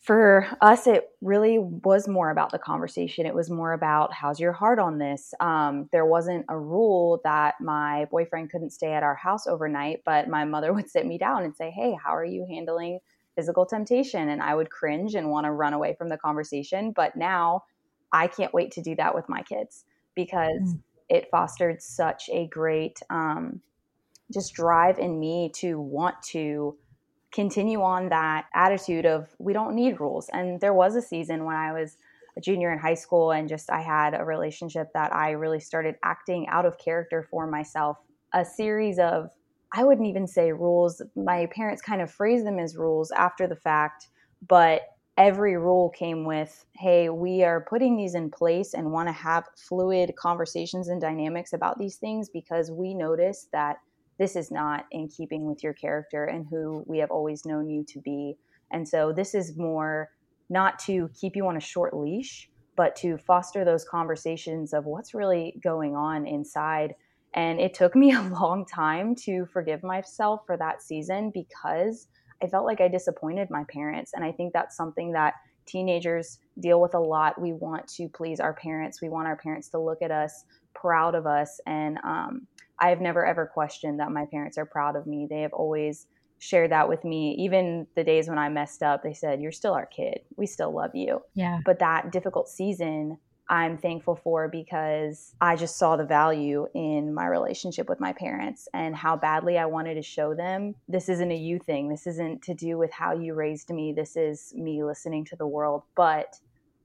for 0.00 0.46
us 0.60 0.86
it 0.86 1.10
really 1.22 1.58
was 1.58 2.06
more 2.06 2.30
about 2.30 2.50
the 2.50 2.58
conversation. 2.58 3.24
It 3.24 3.34
was 3.34 3.50
more 3.50 3.72
about 3.72 4.12
how's 4.12 4.40
your 4.40 4.52
heart 4.52 4.78
on 4.78 4.98
this? 4.98 5.32
Um, 5.40 5.88
there 5.92 6.04
wasn't 6.04 6.44
a 6.48 6.58
rule 6.58 7.20
that 7.24 7.54
my 7.60 8.06
boyfriend 8.10 8.50
couldn't 8.50 8.72
stay 8.72 8.92
at 8.92 9.02
our 9.02 9.14
house 9.14 9.46
overnight 9.46 10.02
but 10.04 10.28
my 10.28 10.44
mother 10.44 10.72
would 10.74 10.90
sit 10.90 11.06
me 11.06 11.18
down 11.18 11.44
and 11.44 11.54
say 11.54 11.70
hey 11.70 11.96
how 12.02 12.14
are 12.14 12.24
you 12.24 12.46
handling 12.48 12.98
physical 13.34 13.66
temptation 13.66 14.28
and 14.28 14.42
I 14.42 14.54
would 14.54 14.70
cringe 14.70 15.14
and 15.14 15.30
want 15.30 15.44
to 15.46 15.52
run 15.52 15.72
away 15.72 15.94
from 15.96 16.08
the 16.08 16.16
conversation. 16.16 16.92
But 16.92 17.16
now 17.16 17.64
I 18.12 18.26
can't 18.26 18.54
wait 18.54 18.72
to 18.72 18.82
do 18.82 18.94
that 18.96 19.14
with 19.14 19.28
my 19.28 19.42
kids 19.42 19.84
because 20.14 20.62
mm. 20.62 20.80
it 21.08 21.28
fostered 21.30 21.82
such 21.82 22.30
a 22.32 22.46
great 22.46 23.00
um, 23.10 23.60
just 24.32 24.54
drive 24.54 24.98
in 24.98 25.18
me 25.18 25.50
to 25.56 25.80
want 25.80 26.22
to 26.22 26.76
continue 27.32 27.82
on 27.82 28.08
that 28.10 28.46
attitude 28.54 29.04
of 29.04 29.28
we 29.38 29.52
don't 29.52 29.74
need 29.74 30.00
rules. 30.00 30.30
And 30.32 30.60
there 30.60 30.72
was 30.72 30.94
a 30.94 31.02
season 31.02 31.44
when 31.44 31.56
I 31.56 31.72
was 31.72 31.96
a 32.36 32.40
junior 32.40 32.72
in 32.72 32.78
high 32.78 32.94
school 32.94 33.32
and 33.32 33.48
just 33.48 33.70
I 33.70 33.80
had 33.80 34.14
a 34.18 34.24
relationship 34.24 34.92
that 34.94 35.14
I 35.14 35.32
really 35.32 35.60
started 35.60 35.96
acting 36.02 36.46
out 36.48 36.64
of 36.64 36.78
character 36.78 37.26
for 37.28 37.46
myself. 37.46 37.98
A 38.32 38.44
series 38.44 38.98
of 38.98 39.30
I 39.76 39.82
wouldn't 39.82 40.06
even 40.06 40.28
say 40.28 40.52
rules. 40.52 41.02
My 41.16 41.46
parents 41.46 41.82
kind 41.82 42.00
of 42.00 42.10
phrased 42.10 42.46
them 42.46 42.60
as 42.60 42.76
rules 42.76 43.10
after 43.10 43.48
the 43.48 43.56
fact, 43.56 44.06
but 44.46 44.82
every 45.18 45.56
rule 45.56 45.90
came 45.90 46.24
with 46.24 46.64
hey, 46.76 47.08
we 47.08 47.42
are 47.42 47.66
putting 47.68 47.96
these 47.96 48.14
in 48.14 48.30
place 48.30 48.74
and 48.74 48.92
want 48.92 49.08
to 49.08 49.12
have 49.12 49.48
fluid 49.56 50.14
conversations 50.16 50.88
and 50.88 51.00
dynamics 51.00 51.52
about 51.52 51.78
these 51.78 51.96
things 51.96 52.28
because 52.28 52.70
we 52.70 52.94
notice 52.94 53.48
that 53.52 53.78
this 54.16 54.36
is 54.36 54.52
not 54.52 54.86
in 54.92 55.08
keeping 55.08 55.44
with 55.44 55.64
your 55.64 55.72
character 55.72 56.24
and 56.24 56.46
who 56.48 56.84
we 56.86 56.98
have 56.98 57.10
always 57.10 57.44
known 57.44 57.68
you 57.68 57.84
to 57.88 58.00
be. 58.00 58.36
And 58.70 58.88
so 58.88 59.12
this 59.12 59.34
is 59.34 59.56
more 59.56 60.10
not 60.50 60.78
to 60.80 61.10
keep 61.20 61.34
you 61.34 61.48
on 61.48 61.56
a 61.56 61.60
short 61.60 61.96
leash, 61.96 62.48
but 62.76 62.94
to 62.96 63.18
foster 63.18 63.64
those 63.64 63.84
conversations 63.84 64.72
of 64.72 64.84
what's 64.84 65.14
really 65.14 65.58
going 65.64 65.96
on 65.96 66.28
inside 66.28 66.94
and 67.34 67.60
it 67.60 67.74
took 67.74 67.94
me 67.94 68.12
a 68.14 68.22
long 68.22 68.64
time 68.64 69.14
to 69.16 69.46
forgive 69.46 69.82
myself 69.82 70.40
for 70.46 70.56
that 70.56 70.82
season 70.82 71.30
because 71.32 72.08
I 72.42 72.46
felt 72.46 72.66
like 72.66 72.80
I 72.80 72.88
disappointed 72.88 73.48
my 73.50 73.64
parents. 73.64 74.12
And 74.14 74.24
I 74.24 74.32
think 74.32 74.52
that's 74.52 74.76
something 74.76 75.12
that 75.12 75.34
teenagers 75.66 76.38
deal 76.60 76.80
with 76.80 76.94
a 76.94 76.98
lot. 76.98 77.40
We 77.40 77.52
want 77.52 77.86
to 77.96 78.08
please 78.08 78.40
our 78.40 78.54
parents, 78.54 79.00
we 79.00 79.08
want 79.08 79.28
our 79.28 79.36
parents 79.36 79.68
to 79.70 79.78
look 79.78 80.02
at 80.02 80.10
us 80.10 80.44
proud 80.74 81.14
of 81.14 81.26
us. 81.26 81.60
And 81.66 81.98
um, 82.04 82.46
I've 82.78 83.00
never 83.00 83.24
ever 83.24 83.46
questioned 83.46 84.00
that 84.00 84.10
my 84.10 84.26
parents 84.26 84.58
are 84.58 84.66
proud 84.66 84.96
of 84.96 85.06
me. 85.06 85.26
They 85.28 85.40
have 85.40 85.52
always 85.52 86.06
shared 86.38 86.72
that 86.72 86.88
with 86.88 87.04
me. 87.04 87.36
Even 87.38 87.86
the 87.94 88.04
days 88.04 88.28
when 88.28 88.38
I 88.38 88.48
messed 88.48 88.82
up, 88.82 89.02
they 89.02 89.14
said, 89.14 89.40
You're 89.40 89.52
still 89.52 89.72
our 89.72 89.86
kid. 89.86 90.20
We 90.36 90.46
still 90.46 90.74
love 90.74 90.90
you. 90.94 91.22
Yeah. 91.34 91.60
But 91.64 91.78
that 91.78 92.12
difficult 92.12 92.48
season, 92.48 93.18
I'm 93.48 93.76
thankful 93.76 94.16
for 94.16 94.48
because 94.48 95.34
I 95.40 95.56
just 95.56 95.76
saw 95.76 95.96
the 95.96 96.04
value 96.04 96.66
in 96.74 97.12
my 97.12 97.26
relationship 97.26 97.88
with 97.88 98.00
my 98.00 98.12
parents 98.14 98.68
and 98.72 98.96
how 98.96 99.16
badly 99.16 99.58
I 99.58 99.66
wanted 99.66 99.94
to 99.96 100.02
show 100.02 100.34
them 100.34 100.74
this 100.88 101.08
isn't 101.08 101.30
a 101.30 101.36
you 101.36 101.58
thing. 101.58 101.88
This 101.88 102.06
isn't 102.06 102.42
to 102.42 102.54
do 102.54 102.78
with 102.78 102.90
how 102.90 103.12
you 103.12 103.34
raised 103.34 103.70
me. 103.70 103.92
This 103.92 104.16
is 104.16 104.54
me 104.54 104.82
listening 104.82 105.26
to 105.26 105.36
the 105.36 105.46
world. 105.46 105.82
But 105.94 106.36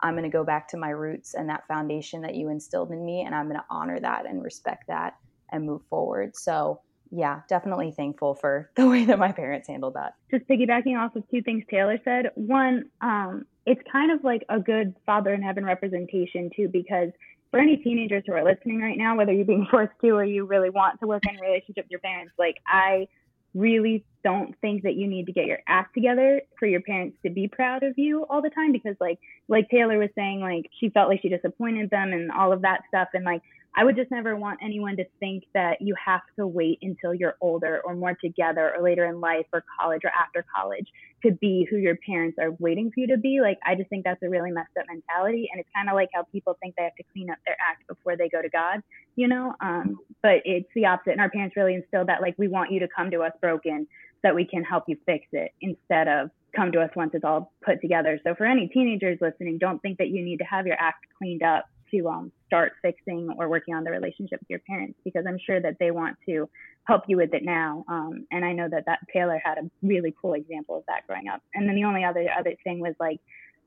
I'm 0.01 0.13
going 0.13 0.23
to 0.23 0.29
go 0.29 0.43
back 0.43 0.67
to 0.69 0.77
my 0.77 0.89
roots 0.89 1.33
and 1.33 1.49
that 1.49 1.67
foundation 1.67 2.21
that 2.21 2.35
you 2.35 2.49
instilled 2.49 2.91
in 2.91 3.05
me. 3.05 3.21
And 3.21 3.33
I'm 3.33 3.45
going 3.45 3.57
to 3.57 3.65
honor 3.69 3.99
that 3.99 4.25
and 4.25 4.43
respect 4.43 4.87
that 4.87 5.15
and 5.51 5.65
move 5.65 5.81
forward. 5.89 6.35
So, 6.35 6.81
yeah, 7.11 7.41
definitely 7.47 7.91
thankful 7.91 8.35
for 8.35 8.69
the 8.75 8.87
way 8.87 9.05
that 9.05 9.17
my 9.17 9.31
parents 9.31 9.69
handled 9.69 9.93
that. 9.95 10.15
Just 10.29 10.47
piggybacking 10.47 10.97
off 10.97 11.15
of 11.15 11.23
two 11.31 11.41
things 11.41 11.63
Taylor 11.69 11.99
said. 12.03 12.31
One, 12.35 12.89
um, 13.01 13.45
it's 13.69 13.82
kind 13.91 14.12
of 14.12 14.23
like 14.23 14.43
a 14.49 14.60
good 14.60 14.95
father 15.05 15.32
in 15.32 15.43
heaven 15.43 15.63
representation 15.63 16.49
too, 16.55 16.67
because 16.67 17.10
for 17.51 17.60
any 17.60 17.77
teenagers 17.77 18.23
who 18.25 18.34
are 18.34 18.43
listening 18.43 18.82
right 18.82 18.97
now, 18.97 19.15
whether 19.15 19.32
you're 19.32 19.45
being 19.45 19.67
forced 19.71 19.93
to 20.01 20.10
or 20.10 20.25
you 20.25 20.45
really 20.45 20.71
want 20.71 20.99
to 20.99 21.08
work 21.08 21.21
in 21.29 21.38
a 21.38 21.41
relationship 21.41 21.86
with 21.86 21.91
your 21.91 21.99
parents, 21.99 22.34
like 22.39 22.55
I 22.65 23.08
really 23.53 24.03
don't 24.23 24.55
think 24.60 24.84
that 24.84 24.95
you 24.95 25.08
need 25.08 25.25
to 25.27 25.32
get 25.32 25.45
your 25.45 25.60
act 25.67 25.93
together 25.93 26.41
for 26.58 26.65
your 26.67 26.82
parents 26.82 27.17
to 27.23 27.29
be 27.29 27.47
proud 27.47 27.84
of 27.84 27.97
you 27.97 28.25
all 28.29 28.41
the 28.41 28.49
time 28.49 28.71
because 28.71 28.95
like 28.99 29.19
like 29.47 29.69
Taylor 29.69 29.99
was 29.99 30.10
saying 30.15 30.39
like 30.39 30.69
she 30.79 30.89
felt 30.89 31.08
like 31.08 31.21
she 31.21 31.29
disappointed 31.29 31.91
them 31.91 32.12
and 32.12 32.32
all 32.32 32.51
of 32.51 32.63
that 32.63 32.82
stuff. 32.88 33.10
And 33.13 33.23
like 33.23 33.43
I 33.75 33.84
would 33.84 33.95
just 33.95 34.12
never 34.12 34.36
want 34.36 34.60
anyone 34.63 34.97
to 34.97 35.05
think 35.19 35.43
that 35.53 35.82
you 35.82 35.95
have 36.03 36.21
to 36.38 36.47
wait 36.47 36.79
until 36.82 37.13
you're 37.13 37.36
older 37.39 37.82
or 37.86 37.95
more 37.95 38.15
together 38.21 38.73
or 38.75 38.84
later 38.84 39.05
in 39.05 39.21
life 39.21 39.45
or 39.53 39.63
college 39.79 40.01
or 40.03 40.12
after 40.12 40.43
college 40.53 40.88
to 41.23 41.32
be 41.32 41.67
who 41.69 41.77
your 41.77 41.95
parents 42.05 42.38
are 42.39 42.51
waiting 42.60 42.91
for 42.91 43.01
you 43.01 43.08
to 43.08 43.17
be. 43.17 43.39
Like, 43.41 43.60
I 43.65 43.75
just 43.75 43.89
think 43.89 44.03
that's 44.05 44.21
a 44.23 44.29
really 44.29 44.51
messed 44.51 44.75
up 44.77 44.86
mentality. 44.88 45.49
And 45.51 45.60
it's 45.60 45.69
kind 45.75 45.88
of 45.88 45.95
like 45.95 46.10
how 46.13 46.23
people 46.23 46.58
think 46.62 46.75
they 46.75 46.84
have 46.84 46.95
to 46.95 47.03
clean 47.13 47.29
up 47.29 47.38
their 47.45 47.58
act 47.60 47.88
before 47.88 48.17
they 48.17 48.27
go 48.27 48.41
to 48.41 48.49
God, 48.49 48.82
you 49.15 49.27
know? 49.27 49.53
Um, 49.62 49.99
but 50.23 50.41
it's 50.45 50.69
the 50.75 50.86
opposite. 50.86 51.12
And 51.12 51.21
our 51.21 51.29
parents 51.29 51.55
really 51.55 51.75
instilled 51.75 52.08
that, 52.08 52.21
like, 52.21 52.36
we 52.38 52.47
want 52.47 52.71
you 52.71 52.79
to 52.79 52.88
come 52.88 53.12
to 53.12 53.21
us 53.21 53.34
broken 53.39 53.88
so 53.89 54.19
that 54.23 54.36
we 54.36 54.45
can 54.45 54.63
help 54.63 54.86
you 54.88 54.97
fix 55.05 55.27
it 55.32 55.51
instead 55.62 56.08
of 56.08 56.32
come 56.55 56.71
to 56.71 56.82
us 56.82 56.89
once 56.95 57.12
it's 57.13 57.23
all 57.23 57.53
put 57.63 57.79
together. 57.82 58.19
So 58.25 58.34
for 58.36 58.45
any 58.45 58.67
teenagers 58.67 59.19
listening, 59.21 59.58
don't 59.60 59.79
think 59.82 59.99
that 59.99 60.10
you 60.10 60.23
need 60.23 60.38
to 60.38 60.45
have 60.45 60.65
your 60.65 60.75
act 60.79 61.05
cleaned 61.17 61.43
up 61.43 61.65
to 61.91 62.08
um, 62.08 62.32
start 62.47 62.73
fixing 62.82 63.30
or 63.38 63.49
working 63.49 63.73
on 63.75 63.84
the 63.84 63.91
relationship 63.91 64.39
with 64.39 64.49
your 64.49 64.62
parents 64.67 64.97
because 65.04 65.25
I'm 65.28 65.38
sure 65.45 65.62
that 65.62 65.78
they 65.80 65.91
want 65.91 66.17
to 66.28 66.49
help 66.86 67.04
you 67.08 67.17
with 67.17 67.34
it 67.34 67.43
now. 67.43 67.86
Um, 67.88 68.25
and 68.32 68.43
I 68.43 68.54
know 68.54 68.67
that 68.69 68.86
that 68.86 68.99
Taylor 69.13 69.41
had 69.43 69.58
a 69.58 69.69
really 69.84 70.13
cool 70.21 70.34
example 70.34 70.78
of 70.78 70.84
that 70.88 71.06
growing 71.08 71.28
up. 71.28 71.41
And 71.54 71.67
then 71.67 71.75
the 71.75 71.84
only 71.84 72.04
other 72.04 72.28
other 72.38 72.56
thing 72.63 72.80
was 72.80 72.95
like 72.99 73.19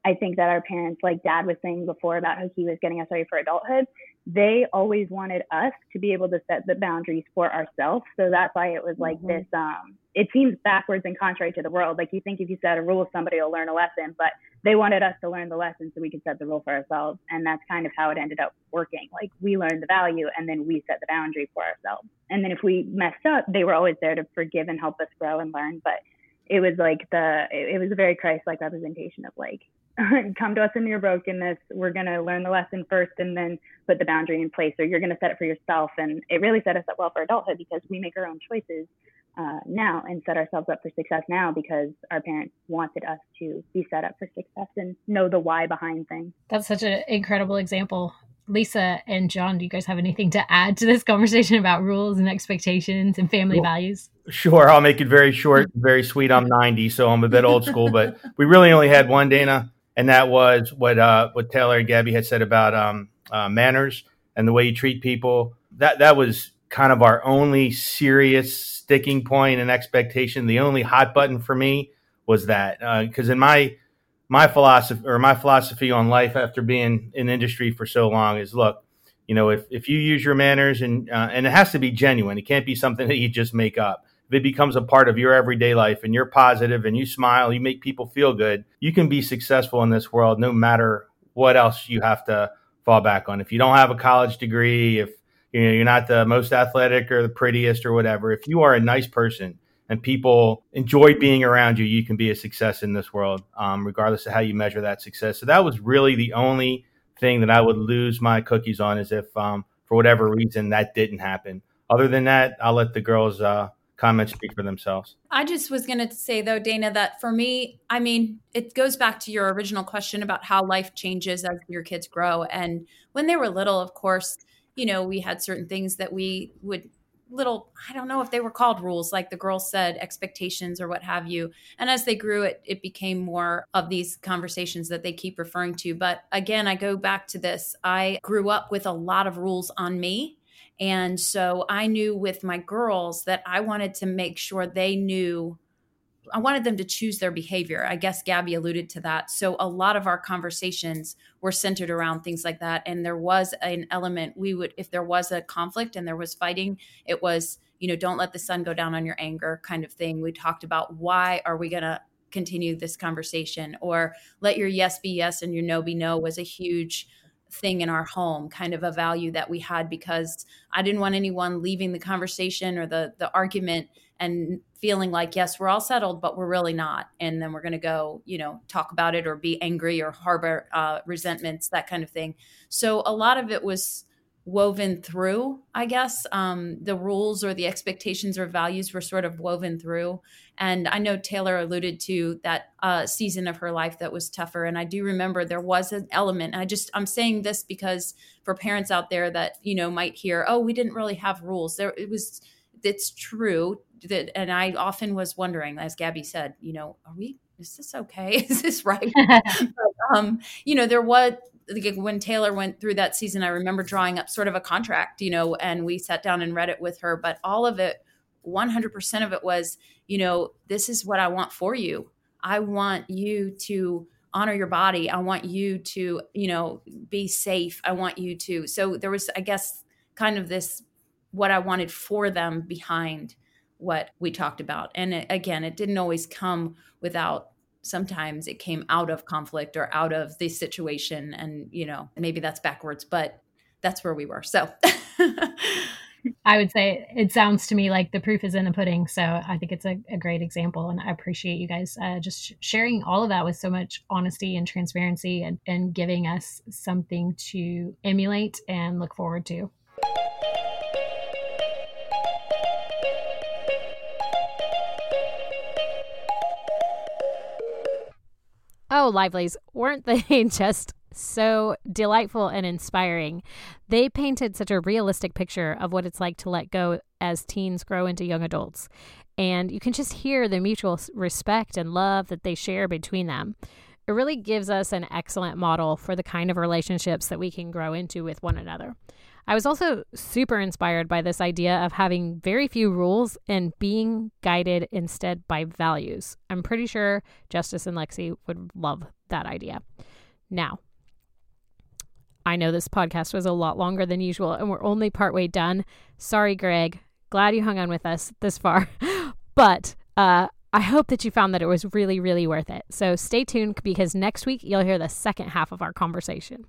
I 0.05 0.15
think 0.15 0.37
that 0.37 0.49
our 0.49 0.61
parents, 0.63 1.01
like 1.03 1.23
dad 1.23 1.47
was 1.47 1.57
saying 1.63 1.87
before 1.87 2.17
about 2.17 2.39
how 2.39 2.51
he 2.57 2.65
was 2.65 2.77
getting 2.83 3.01
us 3.01 3.07
ready 3.11 3.25
for 3.29 3.39
adulthood, 3.39 3.87
they 4.27 4.67
always 4.73 5.09
wanted 5.11 5.43
us 5.51 5.73
to 5.93 5.99
be 5.99 6.13
able 6.13 6.29
to 6.29 6.41
set 6.49 6.67
the 6.67 6.75
boundaries 6.75 7.25
for 7.35 7.53
ourselves. 7.53 8.05
So 8.17 8.31
that's 8.31 8.55
why 8.55 8.75
it 8.75 8.85
was 8.85 8.97
like 8.99 9.19
mm-hmm. 9.19 9.29
this, 9.29 9.47
um, 9.53 9.97
it 10.15 10.29
seems 10.33 10.57
backwards 10.65 11.03
and 11.05 11.19
contrary 11.19 11.53
to 11.53 11.63
the 11.63 11.71
world. 11.71 11.99
Like 11.99 12.11
you 12.13 12.21
think 12.21 12.41
if 12.41 12.51
you 12.51 12.59
set 12.63 12.79
a 12.79 12.83
rule, 12.83 13.09
somebody 13.13 13.41
will 13.41 13.51
learn 13.51 13.69
a 13.69 13.75
lesson, 13.75 14.15
but 14.19 14.33
they 14.65 14.75
wanted 14.75 15.03
us 15.03 15.15
to 15.23 15.31
learn 15.31 15.49
the 15.49 15.57
lesson 15.57 15.91
so 15.95 16.01
we 16.01 16.11
could 16.11 16.23
set 16.25 16.39
the 16.39 16.47
rule 16.47 16.63
for 16.65 16.73
ourselves. 16.73 17.19
And 17.31 17.45
that's 17.45 17.63
kind 17.69 17.87
of 17.87 17.93
how 17.97 18.11
it 18.11 18.19
ended 18.19 18.39
up 18.39 18.55
working. 18.71 19.09
Like 19.13 19.31
we 19.41 19.57
learned 19.57 19.83
the 19.83 19.87
value 19.87 20.29
and 20.37 20.49
then 20.49 20.67
we 20.67 20.85
set 20.87 21.01
the 21.01 21.07
boundary 21.09 21.49
for 21.55 21.63
ourselves. 21.65 22.09
And 22.31 22.45
then 22.45 22.51
if 22.53 22.59
we 22.63 22.85
messed 22.91 23.27
up, 23.27 23.45
they 23.49 23.65
were 23.65 23.75
always 23.75 23.97
there 24.01 24.15
to 24.15 24.27
forgive 24.35 24.69
and 24.69 24.79
help 24.79 25.01
us 25.01 25.09
grow 25.19 25.41
and 25.41 25.53
learn. 25.55 25.81
But 25.83 26.01
it 26.47 26.61
was 26.61 26.75
like 26.79 27.09
the, 27.11 27.47
it 27.51 27.81
was 27.81 27.91
a 27.91 27.97
very 27.97 28.15
Christ 28.15 28.43
like 28.47 28.61
representation 28.61 29.25
of 29.27 29.33
like, 29.37 29.63
come 30.39 30.55
to 30.55 30.63
us 30.63 30.71
in 30.75 30.87
your 30.87 30.99
brokenness. 30.99 31.59
We're 31.71 31.93
going 31.93 32.07
to 32.07 32.23
learn 32.23 32.43
the 32.43 32.51
lesson 32.51 32.85
first 32.89 33.13
and 33.19 33.37
then 33.37 33.59
put 33.87 33.99
the 33.99 34.05
boundary 34.05 34.41
in 34.41 34.51
place, 34.51 34.75
or 34.79 34.85
you're 34.85 35.01
going 35.01 35.11
to 35.11 35.19
set 35.21 35.31
it 35.31 35.39
for 35.39 35.45
yourself. 35.45 35.91
And 35.99 36.23
it 36.29 36.41
really 36.41 36.63
set 36.65 36.77
us 36.77 36.85
up 36.91 36.99
well 36.99 37.11
for 37.11 37.23
adulthood 37.23 37.59
because 37.59 37.81
we 37.89 38.01
make 38.01 38.17
our 38.17 38.27
own 38.27 38.39
choices 38.51 38.87
uh, 39.39 39.61
now 39.67 40.03
and 40.07 40.23
set 40.27 40.37
ourselves 40.37 40.69
up 40.71 40.81
for 40.83 40.91
success 40.95 41.23
now 41.29 41.53
because 41.53 41.89
our 42.11 42.21
parents 42.21 42.53
wanted 42.69 43.05
us 43.05 43.19
to 43.39 43.65
be 43.73 43.87
set 43.91 44.05
up 44.05 44.15
for 44.19 44.29
success 44.35 44.69
and 44.77 44.97
know 45.07 45.29
the 45.29 45.39
why 45.39 45.67
behind 45.67 46.09
things. 46.09 46.33
That's 46.49 46.67
such 46.67 46.83
an 46.83 47.03
incredible 47.09 47.57
example. 47.57 48.15
Lisa 48.49 49.01
and 49.07 49.31
John, 49.31 49.57
do 49.57 49.65
you 49.65 49.71
guys 49.71 49.87
have 49.87 49.99
anything 49.99 50.31
to 50.31 50.53
add 50.53 50.77
to 50.79 50.87
this 50.87 51.03
conversation 51.05 51.57
about 51.57 51.83
rules 51.83 52.19
and 52.19 52.29
expectations 52.29 53.17
and 53.17 53.31
family 53.31 53.61
well, 53.61 53.71
values? 53.71 54.11
Sure, 54.29 54.69
I'll 54.69 54.81
make 54.81 55.01
it 55.01 55.07
very 55.07 55.33
short, 55.33 55.71
very 55.75 56.03
sweet. 56.03 56.31
I'm 56.31 56.47
90, 56.47 56.91
so 56.91 57.09
I'm 57.09 57.25
a 57.25 57.29
bit 57.29 57.45
old 57.45 57.65
school, 57.65 57.91
but 57.91 58.19
we 58.37 58.45
really 58.45 58.73
only 58.73 58.89
had 58.89 59.09
one 59.09 59.29
Dana 59.29 59.73
and 59.97 60.09
that 60.09 60.29
was 60.29 60.73
what 60.73 60.99
uh, 60.99 61.31
what 61.33 61.51
Taylor 61.51 61.79
and 61.79 61.87
Gabby 61.87 62.13
had 62.13 62.27
said 62.27 62.43
about 62.43 62.75
um, 62.75 63.09
uh, 63.31 63.49
manners 63.49 64.05
and 64.37 64.47
the 64.47 64.53
way 64.53 64.65
you 64.65 64.75
treat 64.75 65.03
people. 65.03 65.55
That 65.79 65.99
that 65.99 66.17
was 66.17 66.53
kind 66.69 66.93
of 66.93 67.03
our 67.03 67.25
only 67.25 67.71
serious 67.71 68.59
sticking 68.59 69.25
point 69.25 69.61
and 69.61 69.71
expectation. 69.71 70.47
The 70.47 70.61
only 70.61 70.83
hot 70.83 71.15
button 71.15 71.41
for 71.41 71.55
me 71.55 71.91
was 72.27 72.47
that 72.47 72.79
because 73.07 73.29
uh, 73.29 73.33
in 73.33 73.39
my 73.39 73.77
my 74.29 74.49
philosophy 74.49 75.03
or 75.07 75.19
my 75.19 75.35
philosophy 75.35 75.91
on 75.91 76.09
life 76.09 76.37
after 76.37 76.63
being 76.63 77.13
in 77.15 77.29
industry 77.29 77.71
for 77.71 77.85
so 77.85 78.09
long 78.09 78.39
is 78.39 78.55
look, 78.55 78.83
you 79.29 79.35
know, 79.35 79.51
if 79.51 79.67
if 79.71 79.89
you 79.89 79.99
use 79.99 80.25
your 80.25 80.35
manners 80.35 80.81
and 80.81 81.11
uh, 81.11 81.29
and 81.31 81.47
it 81.47 81.51
has 81.51 81.73
to 81.73 81.79
be 81.79 81.91
genuine, 81.91 82.39
it 82.39 82.43
can't 82.43 82.65
be 82.65 82.75
something 82.75 83.09
that 83.09 83.19
you 83.19 83.29
just 83.29 83.53
make 83.53 83.77
up 83.77 84.07
it 84.35 84.43
becomes 84.43 84.77
a 84.77 84.83
part 84.83 85.09
of 85.09 85.19
your 85.19 85.33
everyday 85.33 85.75
life 85.75 86.05
and 86.05 86.15
you're 86.15 86.27
positive 86.27 86.85
and 86.85 86.97
you 86.97 87.07
smile, 87.07 87.53
you 87.53 87.61
make 87.61 87.81
people 87.81 88.07
feel 88.07 88.33
good, 88.33 88.65
you 88.81 88.93
can 88.93 89.09
be 89.09 89.23
successful 89.23 89.83
in 89.83 89.91
this 89.91 90.13
world 90.13 90.39
no 90.39 90.53
matter 90.53 91.07
what 91.35 91.57
else 91.57 91.89
you 91.89 92.01
have 92.01 92.25
to 92.25 92.51
fall 92.85 93.01
back 93.01 93.29
on. 93.29 93.41
If 93.41 93.53
you 93.53 93.59
don't 93.59 93.77
have 93.77 93.91
a 93.91 93.95
college 93.95 94.39
degree, 94.39 94.99
if 94.99 95.11
you 95.53 95.65
know 95.65 95.73
you're 95.73 95.85
not 95.85 96.07
the 96.09 96.25
most 96.25 96.53
athletic 96.53 97.11
or 97.11 97.23
the 97.23 97.29
prettiest 97.29 97.87
or 97.87 97.93
whatever, 97.93 98.33
if 98.33 98.47
you 98.47 98.63
are 98.63 98.75
a 98.75 98.81
nice 98.81 99.07
person 99.07 99.59
and 99.89 100.03
people 100.03 100.65
enjoy 100.73 101.15
being 101.19 101.45
around 101.45 101.79
you, 101.79 101.85
you 101.85 102.05
can 102.05 102.17
be 102.17 102.31
a 102.31 102.35
success 102.35 102.83
in 102.83 102.93
this 102.93 103.13
world, 103.13 103.43
um, 103.57 103.87
regardless 103.87 104.27
of 104.27 104.33
how 104.33 104.41
you 104.41 104.55
measure 104.55 104.81
that 104.81 105.03
success. 105.03 105.39
So 105.39 105.47
that 105.47 105.65
was 105.65 105.81
really 105.81 106.15
the 106.15 106.33
only 106.33 106.87
thing 107.21 107.41
that 107.41 107.51
I 107.51 107.61
would 107.61 107.77
lose 107.77 108.21
my 108.21 108.41
cookies 108.41 108.81
on, 108.81 108.99
is 108.99 109.13
if 109.13 109.37
um, 109.37 109.65
for 109.85 109.97
whatever 109.97 110.31
reason 110.31 110.71
that 110.71 110.95
didn't 110.95 111.19
happen. 111.19 111.63
Other 111.91 112.09
than 112.09 112.25
that, 112.25 112.57
I'll 112.63 112.73
let 112.73 112.95
the 112.95 113.03
girls 113.03 113.43
uh, 113.43 113.69
comments 114.03 114.33
speak 114.33 114.53
for 114.53 114.65
themselves. 114.65 115.15
I 115.31 115.45
just 115.45 115.71
was 115.71 115.87
going 115.87 116.01
to 116.01 116.13
say, 116.13 116.43
though, 116.43 116.59
Dana, 116.59 116.93
that 116.93 117.21
for 117.21 117.31
me, 117.31 117.79
I 117.89 118.01
mean, 118.01 118.41
it 118.53 118.75
goes 118.75 118.97
back 118.97 119.21
to 119.21 119.31
your 119.31 119.53
original 119.55 119.85
question 119.85 120.25
about 120.25 120.45
how 120.45 120.67
life 120.67 120.93
changes 120.97 121.45
as 121.45 121.57
your 121.69 121.85
kids 121.85 122.09
grow. 122.09 122.43
And 122.43 122.89
when 123.13 123.29
they 123.29 123.37
were 123.37 123.49
little, 123.49 123.81
of 123.81 123.95
course, 123.95 124.37
you 124.75 124.87
know, 124.87 125.05
we 125.05 125.21
had 125.21 125.41
certain 125.41 125.69
things 125.69 125.97
that 125.97 126.13
we 126.13 126.53
would 126.63 126.91
little 127.31 127.73
i 127.89 127.95
don't 127.95 128.09
know 128.09 128.21
if 128.21 128.31
they 128.31 128.41
were 128.41 128.51
called 128.51 128.83
rules 128.83 129.11
like 129.11 129.31
the 129.31 129.37
girls 129.39 129.71
said 129.71 129.97
expectations 129.97 130.83
or 130.83 130.87
what 130.87 131.03
have 131.03 131.27
you 131.27 131.51
and 131.79 131.89
as 131.89 132.05
they 132.05 132.15
grew 132.15 132.43
it 132.43 132.61
it 132.63 132.83
became 132.83 133.19
more 133.19 133.65
of 133.73 133.89
these 133.89 134.19
conversations 134.19 134.87
that 134.87 135.03
they 135.03 135.15
keep 135.15 135.39
referring 135.39 135.75
to 135.75 135.95
but 135.95 136.25
again 136.33 136.69
i 136.69 136.75
go 136.75 136.95
back 136.95 137.27
to 137.27 137.39
this 137.39 137.75
i 137.85 138.19
grew 138.23 138.51
up 138.51 138.71
with 138.71 138.85
a 138.85 138.93
lot 138.93 139.27
of 139.27 139.39
rules 139.39 139.71
on 139.79 139.99
me 139.99 140.37
and 140.83 141.19
so 141.21 141.65
I 141.69 141.87
knew 141.87 142.17
with 142.17 142.43
my 142.43 142.59
girls 142.59 143.23
that 143.27 143.45
I 143.47 143.61
wanted 143.61 143.95
to 143.95 144.07
make 144.07 144.37
sure 144.37 144.67
they 144.67 144.97
knew 144.97 145.57
I 146.33 146.41
wanted 146.41 146.65
them 146.65 146.77
to 146.77 146.85
choose 146.85 147.19
their 147.19 147.31
behavior. 147.31 147.87
I 147.89 147.95
guess 147.95 148.23
Gabby 148.23 148.55
alluded 148.55 148.89
to 148.91 149.01
that. 149.03 149.31
So 149.31 149.57
a 149.61 149.69
lot 149.69 149.95
of 149.95 150.09
our 150.09 150.19
conversations 150.19 151.15
were 151.41 151.53
centered 151.53 151.91
around 151.91 152.23
things 152.23 152.45
like 152.45 152.59
that. 152.61 152.83
And 152.87 153.05
there 153.05 153.17
was 153.17 153.55
an 153.61 153.87
element 153.93 154.37
we 154.37 154.55
would, 154.55 154.75
if 154.77 154.91
there 154.91 155.05
was 155.05 155.31
a 155.31 155.43
conflict 155.43 155.95
and 155.95 156.07
there 156.07 156.17
was 156.17 156.35
fighting, 156.35 156.79
it 157.07 157.23
was, 157.23 157.59
you 157.79 157.87
know, 157.87 157.97
don't 157.97 158.19
let 158.19 158.33
the 158.33 158.39
sun 158.39 158.65
go 158.65 158.75
down 158.75 158.95
on 158.95 159.07
your 159.07 159.17
anger 159.19 159.61
kind 159.65 159.85
of 159.85 159.93
thing. 159.93 160.21
We 160.21 160.33
talked 160.33 160.65
about 160.65 160.97
why 160.97 161.43
are 161.45 161.57
we 161.57 161.69
going 161.69 161.83
to 161.83 162.01
continue 162.33 162.75
this 162.75 162.97
conversation 162.97 163.77
or 163.81 164.15
let 164.41 164.57
your 164.57 164.69
yes 164.69 164.99
be 164.99 165.11
yes 165.11 165.43
and 165.43 165.55
your 165.55 165.65
no 165.65 165.81
be 165.83 165.95
no 165.95 166.19
was 166.19 166.39
a 166.39 166.43
huge 166.43 167.09
thing 167.53 167.83
in 167.83 167.89
our 167.89 168.05
home, 168.05 168.49
kind 168.49 168.75
of 168.75 168.83
a 168.83 168.91
value 168.91 169.31
that 169.33 169.49
we 169.49 169.59
had 169.59 169.89
because 169.89 170.47
I 170.73 170.83
didn't 170.83 171.01
want 171.01 171.15
anyone 171.15 171.63
leaving 171.63 171.93
the 171.93 171.99
conversation 171.99 172.79
or 172.79 172.87
the 172.87 173.13
the 173.19 173.33
argument 173.35 173.89
and 174.21 174.61
feeling 174.75 175.11
like 175.11 175.37
yes, 175.37 175.59
we're 175.59 175.69
all 175.69 175.81
settled, 175.81 176.21
but 176.21 176.37
we're 176.37 176.47
really 176.47 176.73
not, 176.73 177.11
and 177.21 177.41
then 177.41 177.53
we're 177.53 177.63
going 177.63 177.73
to 177.73 177.79
go, 177.79 178.23
you 178.25 178.39
know, 178.39 178.61
talk 178.69 178.93
about 178.93 179.15
it 179.15 179.27
or 179.27 179.37
be 179.37 179.61
angry 179.63 180.03
or 180.03 180.11
harbor 180.11 180.69
uh, 180.73 181.01
resentments, 181.07 181.69
that 181.69 181.87
kind 181.89 182.03
of 182.03 182.11
thing. 182.11 182.35
So 182.69 183.03
a 183.07 183.15
lot 183.15 183.37
of 183.37 183.51
it 183.51 183.63
was 183.63 184.05
woven 184.45 185.01
through 185.03 185.61
i 185.75 185.87
guess. 185.87 186.27
Um, 186.33 186.79
the 186.83 186.97
rules 186.97 187.45
or 187.45 187.55
the 187.55 187.67
expectations 187.67 188.39
or 188.39 188.47
values 188.47 188.93
were 188.93 189.01
sort 189.01 189.25
of 189.25 189.39
woven 189.41 189.79
through. 189.79 190.21
And 190.59 190.89
i 190.89 190.99
know 190.99 191.17
taylor 191.17 191.59
alluded 191.59 192.01
to 192.01 192.41
that 192.43 192.73
uh, 192.83 193.07
season 193.07 193.47
of 193.47 193.59
her 193.59 193.71
life 193.73 193.99
that 194.01 194.13
was 194.13 194.29
tougher. 194.31 194.65
And 194.65 194.77
i 194.79 194.85
do 194.85 195.05
remember 195.05 195.45
there 195.45 195.61
was 195.61 195.93
an 195.93 196.09
element 196.11 196.55
i 196.57 196.65
just 196.65 196.91
i'm 196.95 197.07
saying 197.07 197.43
this 197.43 197.63
because 197.63 198.15
for 198.43 198.55
parents 198.55 198.91
out 198.91 199.11
there 199.11 199.31
that 199.31 199.57
you 199.63 199.75
know 199.75 199.91
might 199.91 200.17
hear 200.17 200.45
oh 200.49 200.59
we 200.59 200.73
didn't 200.73 200.95
really 200.95 201.15
have 201.15 201.43
rules. 201.43 201.77
There 201.77 201.95
it 201.97 202.11
was 202.11 202.41
it's 202.83 203.11
true 203.13 203.81
that 204.09 204.37
and 204.37 204.51
i 204.51 204.73
often 204.73 205.15
was 205.15 205.37
wondering 205.37 205.79
as 205.79 205.95
gabby 205.95 206.25
said 206.25 206.55
you 206.61 206.73
know 206.73 206.97
are 207.07 207.15
we 207.17 207.39
is 207.59 207.77
this 207.77 207.95
okay? 207.95 208.39
Is 208.51 208.63
this 208.63 208.85
right? 208.85 209.13
But, 209.17 210.17
um 210.19 210.41
you 210.65 210.75
know 210.75 210.87
there 210.87 211.03
was 211.03 211.35
when 211.97 212.19
Taylor 212.19 212.53
went 212.53 212.81
through 212.81 212.95
that 212.95 213.17
season, 213.17 213.43
I 213.43 213.49
remember 213.49 213.83
drawing 213.83 214.19
up 214.19 214.29
sort 214.29 214.49
of 214.49 214.55
a 214.55 214.61
contract, 214.61 215.21
you 215.21 215.31
know, 215.31 215.55
and 215.57 215.85
we 215.85 215.99
sat 215.99 216.23
down 216.23 216.43
and 216.43 216.55
read 216.55 216.69
it 216.69 216.81
with 216.81 217.01
her. 217.01 217.17
But 217.17 217.39
all 217.45 217.67
of 217.67 217.79
it, 217.79 218.05
100% 218.47 219.25
of 219.25 219.33
it 219.33 219.45
was, 219.45 219.79
you 220.07 220.19
know, 220.19 220.53
this 220.69 220.89
is 220.89 221.05
what 221.05 221.21
I 221.21 221.29
want 221.29 221.53
for 221.53 221.75
you. 221.75 222.11
I 222.43 222.59
want 222.59 223.09
you 223.09 223.51
to 223.61 224.07
honor 224.35 224.55
your 224.55 224.67
body. 224.67 225.11
I 225.11 225.19
want 225.19 225.45
you 225.45 225.79
to, 225.79 226.23
you 226.35 226.49
know, 226.49 226.83
be 227.09 227.29
safe. 227.29 227.81
I 227.85 227.93
want 227.93 228.19
you 228.19 228.37
to. 228.37 228.67
So 228.67 228.97
there 228.97 229.11
was, 229.11 229.31
I 229.37 229.41
guess, 229.41 229.85
kind 230.15 230.39
of 230.39 230.49
this 230.49 230.83
what 231.31 231.51
I 231.51 231.59
wanted 231.59 231.91
for 231.91 232.31
them 232.31 232.63
behind 232.63 233.37
what 233.79 234.11
we 234.21 234.31
talked 234.31 234.61
about. 234.61 234.91
And 234.95 235.15
it, 235.15 235.27
again, 235.31 235.65
it 235.65 235.77
didn't 235.77 235.99
always 235.99 236.27
come 236.27 236.77
without 237.01 237.49
sometimes 237.83 238.47
it 238.47 238.59
came 238.59 238.85
out 238.89 239.11
of 239.11 239.25
conflict 239.25 239.77
or 239.77 239.93
out 239.93 240.13
of 240.13 240.39
the 240.39 240.49
situation 240.49 241.35
and 241.35 241.69
you 241.71 241.85
know 241.85 242.09
maybe 242.17 242.41
that's 242.41 242.61
backwards 242.61 243.05
but 243.05 243.43
that's 243.83 244.03
where 244.03 244.15
we 244.15 244.27
were. 244.27 244.43
So 244.43 244.71
i 246.45 246.57
would 246.57 246.71
say 246.71 247.05
it 247.17 247.33
sounds 247.33 247.67
to 247.67 247.75
me 247.75 247.91
like 247.91 248.13
the 248.13 248.21
proof 248.21 248.45
is 248.45 248.55
in 248.55 248.65
the 248.65 248.71
pudding. 248.71 249.09
So 249.09 249.23
i 249.23 249.59
think 249.59 249.73
it's 249.73 249.85
a, 249.85 249.99
a 250.09 250.17
great 250.17 250.41
example 250.41 250.89
and 250.89 251.01
i 251.01 251.11
appreciate 251.11 251.57
you 251.57 251.67
guys 251.67 251.99
uh, 252.01 252.21
just 252.21 252.53
sharing 252.61 253.03
all 253.03 253.25
of 253.25 253.29
that 253.31 253.45
with 253.45 253.57
so 253.57 253.69
much 253.69 254.05
honesty 254.09 254.57
and 254.57 254.67
transparency 254.67 255.43
and, 255.43 255.59
and 255.67 255.93
giving 255.93 256.29
us 256.29 256.63
something 256.71 257.35
to 257.51 257.97
emulate 258.05 258.61
and 258.69 259.01
look 259.01 259.17
forward 259.17 259.45
to 259.47 259.69
Oh, 268.95 269.09
Livelies, 269.09 269.57
weren't 269.73 270.05
they 270.05 270.21
just 270.51 270.93
so 271.15 271.77
delightful 271.91 272.49
and 272.49 272.67
inspiring? 272.67 273.43
They 273.89 274.11
painted 274.11 274.55
such 274.55 274.71
a 274.71 274.81
realistic 274.81 275.33
picture 275.33 275.75
of 275.81 275.95
what 275.95 276.05
it's 276.05 276.21
like 276.21 276.37
to 276.39 276.51
let 276.51 276.71
go 276.71 277.01
as 277.19 277.47
teens 277.47 277.85
grow 277.85 278.05
into 278.05 278.27
young 278.27 278.43
adults. 278.43 278.91
And 279.39 279.73
you 279.73 279.81
can 279.81 279.95
just 279.95 280.13
hear 280.13 280.47
the 280.47 280.61
mutual 280.61 281.01
respect 281.15 281.79
and 281.79 281.95
love 281.95 282.29
that 282.29 282.43
they 282.43 282.55
share 282.55 282.87
between 282.87 283.29
them. 283.29 283.57
It 284.07 284.13
really 284.13 284.37
gives 284.37 284.69
us 284.69 284.93
an 284.93 285.07
excellent 285.11 285.57
model 285.57 285.97
for 285.97 286.15
the 286.15 286.23
kind 286.23 286.51
of 286.51 286.59
relationships 286.59 287.29
that 287.29 287.39
we 287.39 287.51
can 287.51 287.71
grow 287.71 287.95
into 287.95 288.25
with 288.25 288.43
one 288.43 288.59
another. 288.59 288.95
I 289.47 289.55
was 289.55 289.67
also 289.67 290.05
super 290.15 290.61
inspired 290.61 291.09
by 291.09 291.21
this 291.21 291.41
idea 291.41 291.79
of 291.85 291.93
having 291.93 292.41
very 292.41 292.69
few 292.69 292.91
rules 292.91 293.37
and 293.49 293.73
being 293.79 294.31
guided 294.41 294.89
instead 294.93 295.47
by 295.49 295.65
values. 295.65 296.37
I'm 296.49 296.63
pretty 296.63 296.87
sure 296.87 297.23
Justice 297.51 297.87
and 297.87 297.97
Lexi 297.97 298.37
would 298.47 298.71
love 298.75 299.05
that 299.29 299.47
idea. 299.47 299.83
Now, 300.49 300.79
I 302.47 302.57
know 302.57 302.71
this 302.71 302.89
podcast 302.89 303.35
was 303.35 303.47
a 303.47 303.53
lot 303.53 303.79
longer 303.79 304.07
than 304.07 304.21
usual 304.21 304.53
and 304.53 304.71
we're 304.71 304.83
only 304.83 305.11
partway 305.11 305.49
done. 305.49 305.85
Sorry, 306.19 306.55
Greg. 306.55 307.01
Glad 307.31 307.55
you 307.55 307.63
hung 307.63 307.79
on 307.79 307.89
with 307.89 308.07
us 308.07 308.33
this 308.41 308.59
far. 308.59 308.89
but 309.55 309.95
uh, 310.17 310.49
I 310.73 310.81
hope 310.81 311.09
that 311.09 311.25
you 311.25 311.31
found 311.31 311.53
that 311.55 311.63
it 311.63 311.67
was 311.67 311.85
really, 311.93 312.21
really 312.21 312.47
worth 312.47 312.71
it. 312.71 312.85
So 312.91 313.17
stay 313.17 313.45
tuned 313.45 313.81
because 313.83 314.15
next 314.15 314.47
week 314.47 314.61
you'll 314.63 314.85
hear 314.85 314.99
the 314.99 315.09
second 315.09 315.49
half 315.49 315.73
of 315.73 315.83
our 315.83 315.93
conversation. 315.93 316.67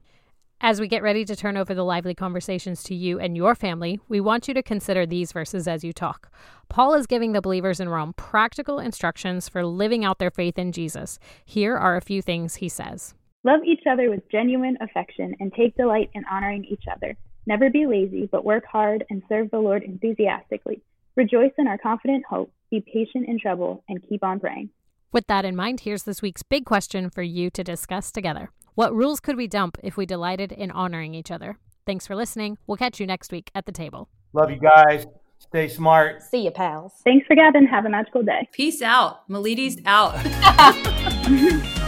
As 0.65 0.79
we 0.79 0.87
get 0.87 1.03
ready 1.03 1.25
to 1.25 1.35
turn 1.35 1.57
over 1.57 1.73
the 1.73 1.83
lively 1.83 2.15
conversations 2.15 2.83
to 2.83 2.95
you 2.95 3.19
and 3.19 3.35
your 3.35 3.53
family, 3.53 3.99
we 4.07 4.21
want 4.21 4.47
you 4.47 4.53
to 4.53 4.63
consider 4.63 5.05
these 5.05 5.33
verses 5.33 5.67
as 5.67 5.83
you 5.83 5.91
talk. 5.91 6.31
Paul 6.69 6.93
is 6.93 7.05
giving 7.05 7.33
the 7.33 7.41
believers 7.41 7.81
in 7.81 7.89
Rome 7.89 8.13
practical 8.13 8.79
instructions 8.79 9.49
for 9.49 9.65
living 9.65 10.05
out 10.05 10.19
their 10.19 10.31
faith 10.31 10.57
in 10.57 10.71
Jesus. 10.71 11.19
Here 11.43 11.75
are 11.75 11.97
a 11.97 12.01
few 12.01 12.21
things 12.21 12.55
he 12.55 12.69
says 12.69 13.13
Love 13.43 13.59
each 13.65 13.81
other 13.91 14.09
with 14.09 14.31
genuine 14.31 14.77
affection 14.79 15.35
and 15.41 15.51
take 15.53 15.75
delight 15.75 16.09
in 16.13 16.23
honoring 16.31 16.63
each 16.63 16.85
other. 16.89 17.17
Never 17.45 17.69
be 17.69 17.85
lazy, 17.85 18.29
but 18.31 18.45
work 18.45 18.63
hard 18.65 19.03
and 19.09 19.21
serve 19.27 19.51
the 19.51 19.59
Lord 19.59 19.83
enthusiastically. 19.83 20.81
Rejoice 21.17 21.51
in 21.57 21.67
our 21.67 21.77
confident 21.77 22.23
hope, 22.29 22.53
be 22.71 22.79
patient 22.79 23.27
in 23.27 23.37
trouble, 23.37 23.83
and 23.89 24.01
keep 24.07 24.23
on 24.23 24.39
praying. 24.39 24.69
With 25.11 25.27
that 25.27 25.43
in 25.43 25.57
mind, 25.57 25.81
here's 25.81 26.03
this 26.03 26.21
week's 26.21 26.41
big 26.41 26.63
question 26.63 27.09
for 27.09 27.21
you 27.21 27.49
to 27.49 27.65
discuss 27.65 28.13
together. 28.13 28.49
What 28.75 28.93
rules 28.93 29.19
could 29.19 29.37
we 29.37 29.47
dump 29.47 29.77
if 29.83 29.97
we 29.97 30.05
delighted 30.05 30.51
in 30.51 30.71
honoring 30.71 31.13
each 31.13 31.29
other? 31.29 31.57
Thanks 31.85 32.07
for 32.07 32.15
listening. 32.15 32.57
We'll 32.65 32.77
catch 32.77 32.99
you 32.99 33.05
next 33.05 33.31
week 33.31 33.51
at 33.53 33.65
the 33.65 33.71
table. 33.71 34.09
Love 34.33 34.49
you 34.49 34.57
guys. 34.57 35.05
Stay 35.37 35.67
smart. 35.67 36.23
See 36.23 36.45
you, 36.45 36.51
pals. 36.51 36.93
Thanks 37.03 37.27
for 37.27 37.35
Gavin. 37.35 37.67
Have 37.67 37.85
a 37.85 37.89
magical 37.89 38.23
day. 38.23 38.47
Peace 38.51 38.81
out. 38.81 39.29
Melitis 39.29 39.79
out. 39.85 40.13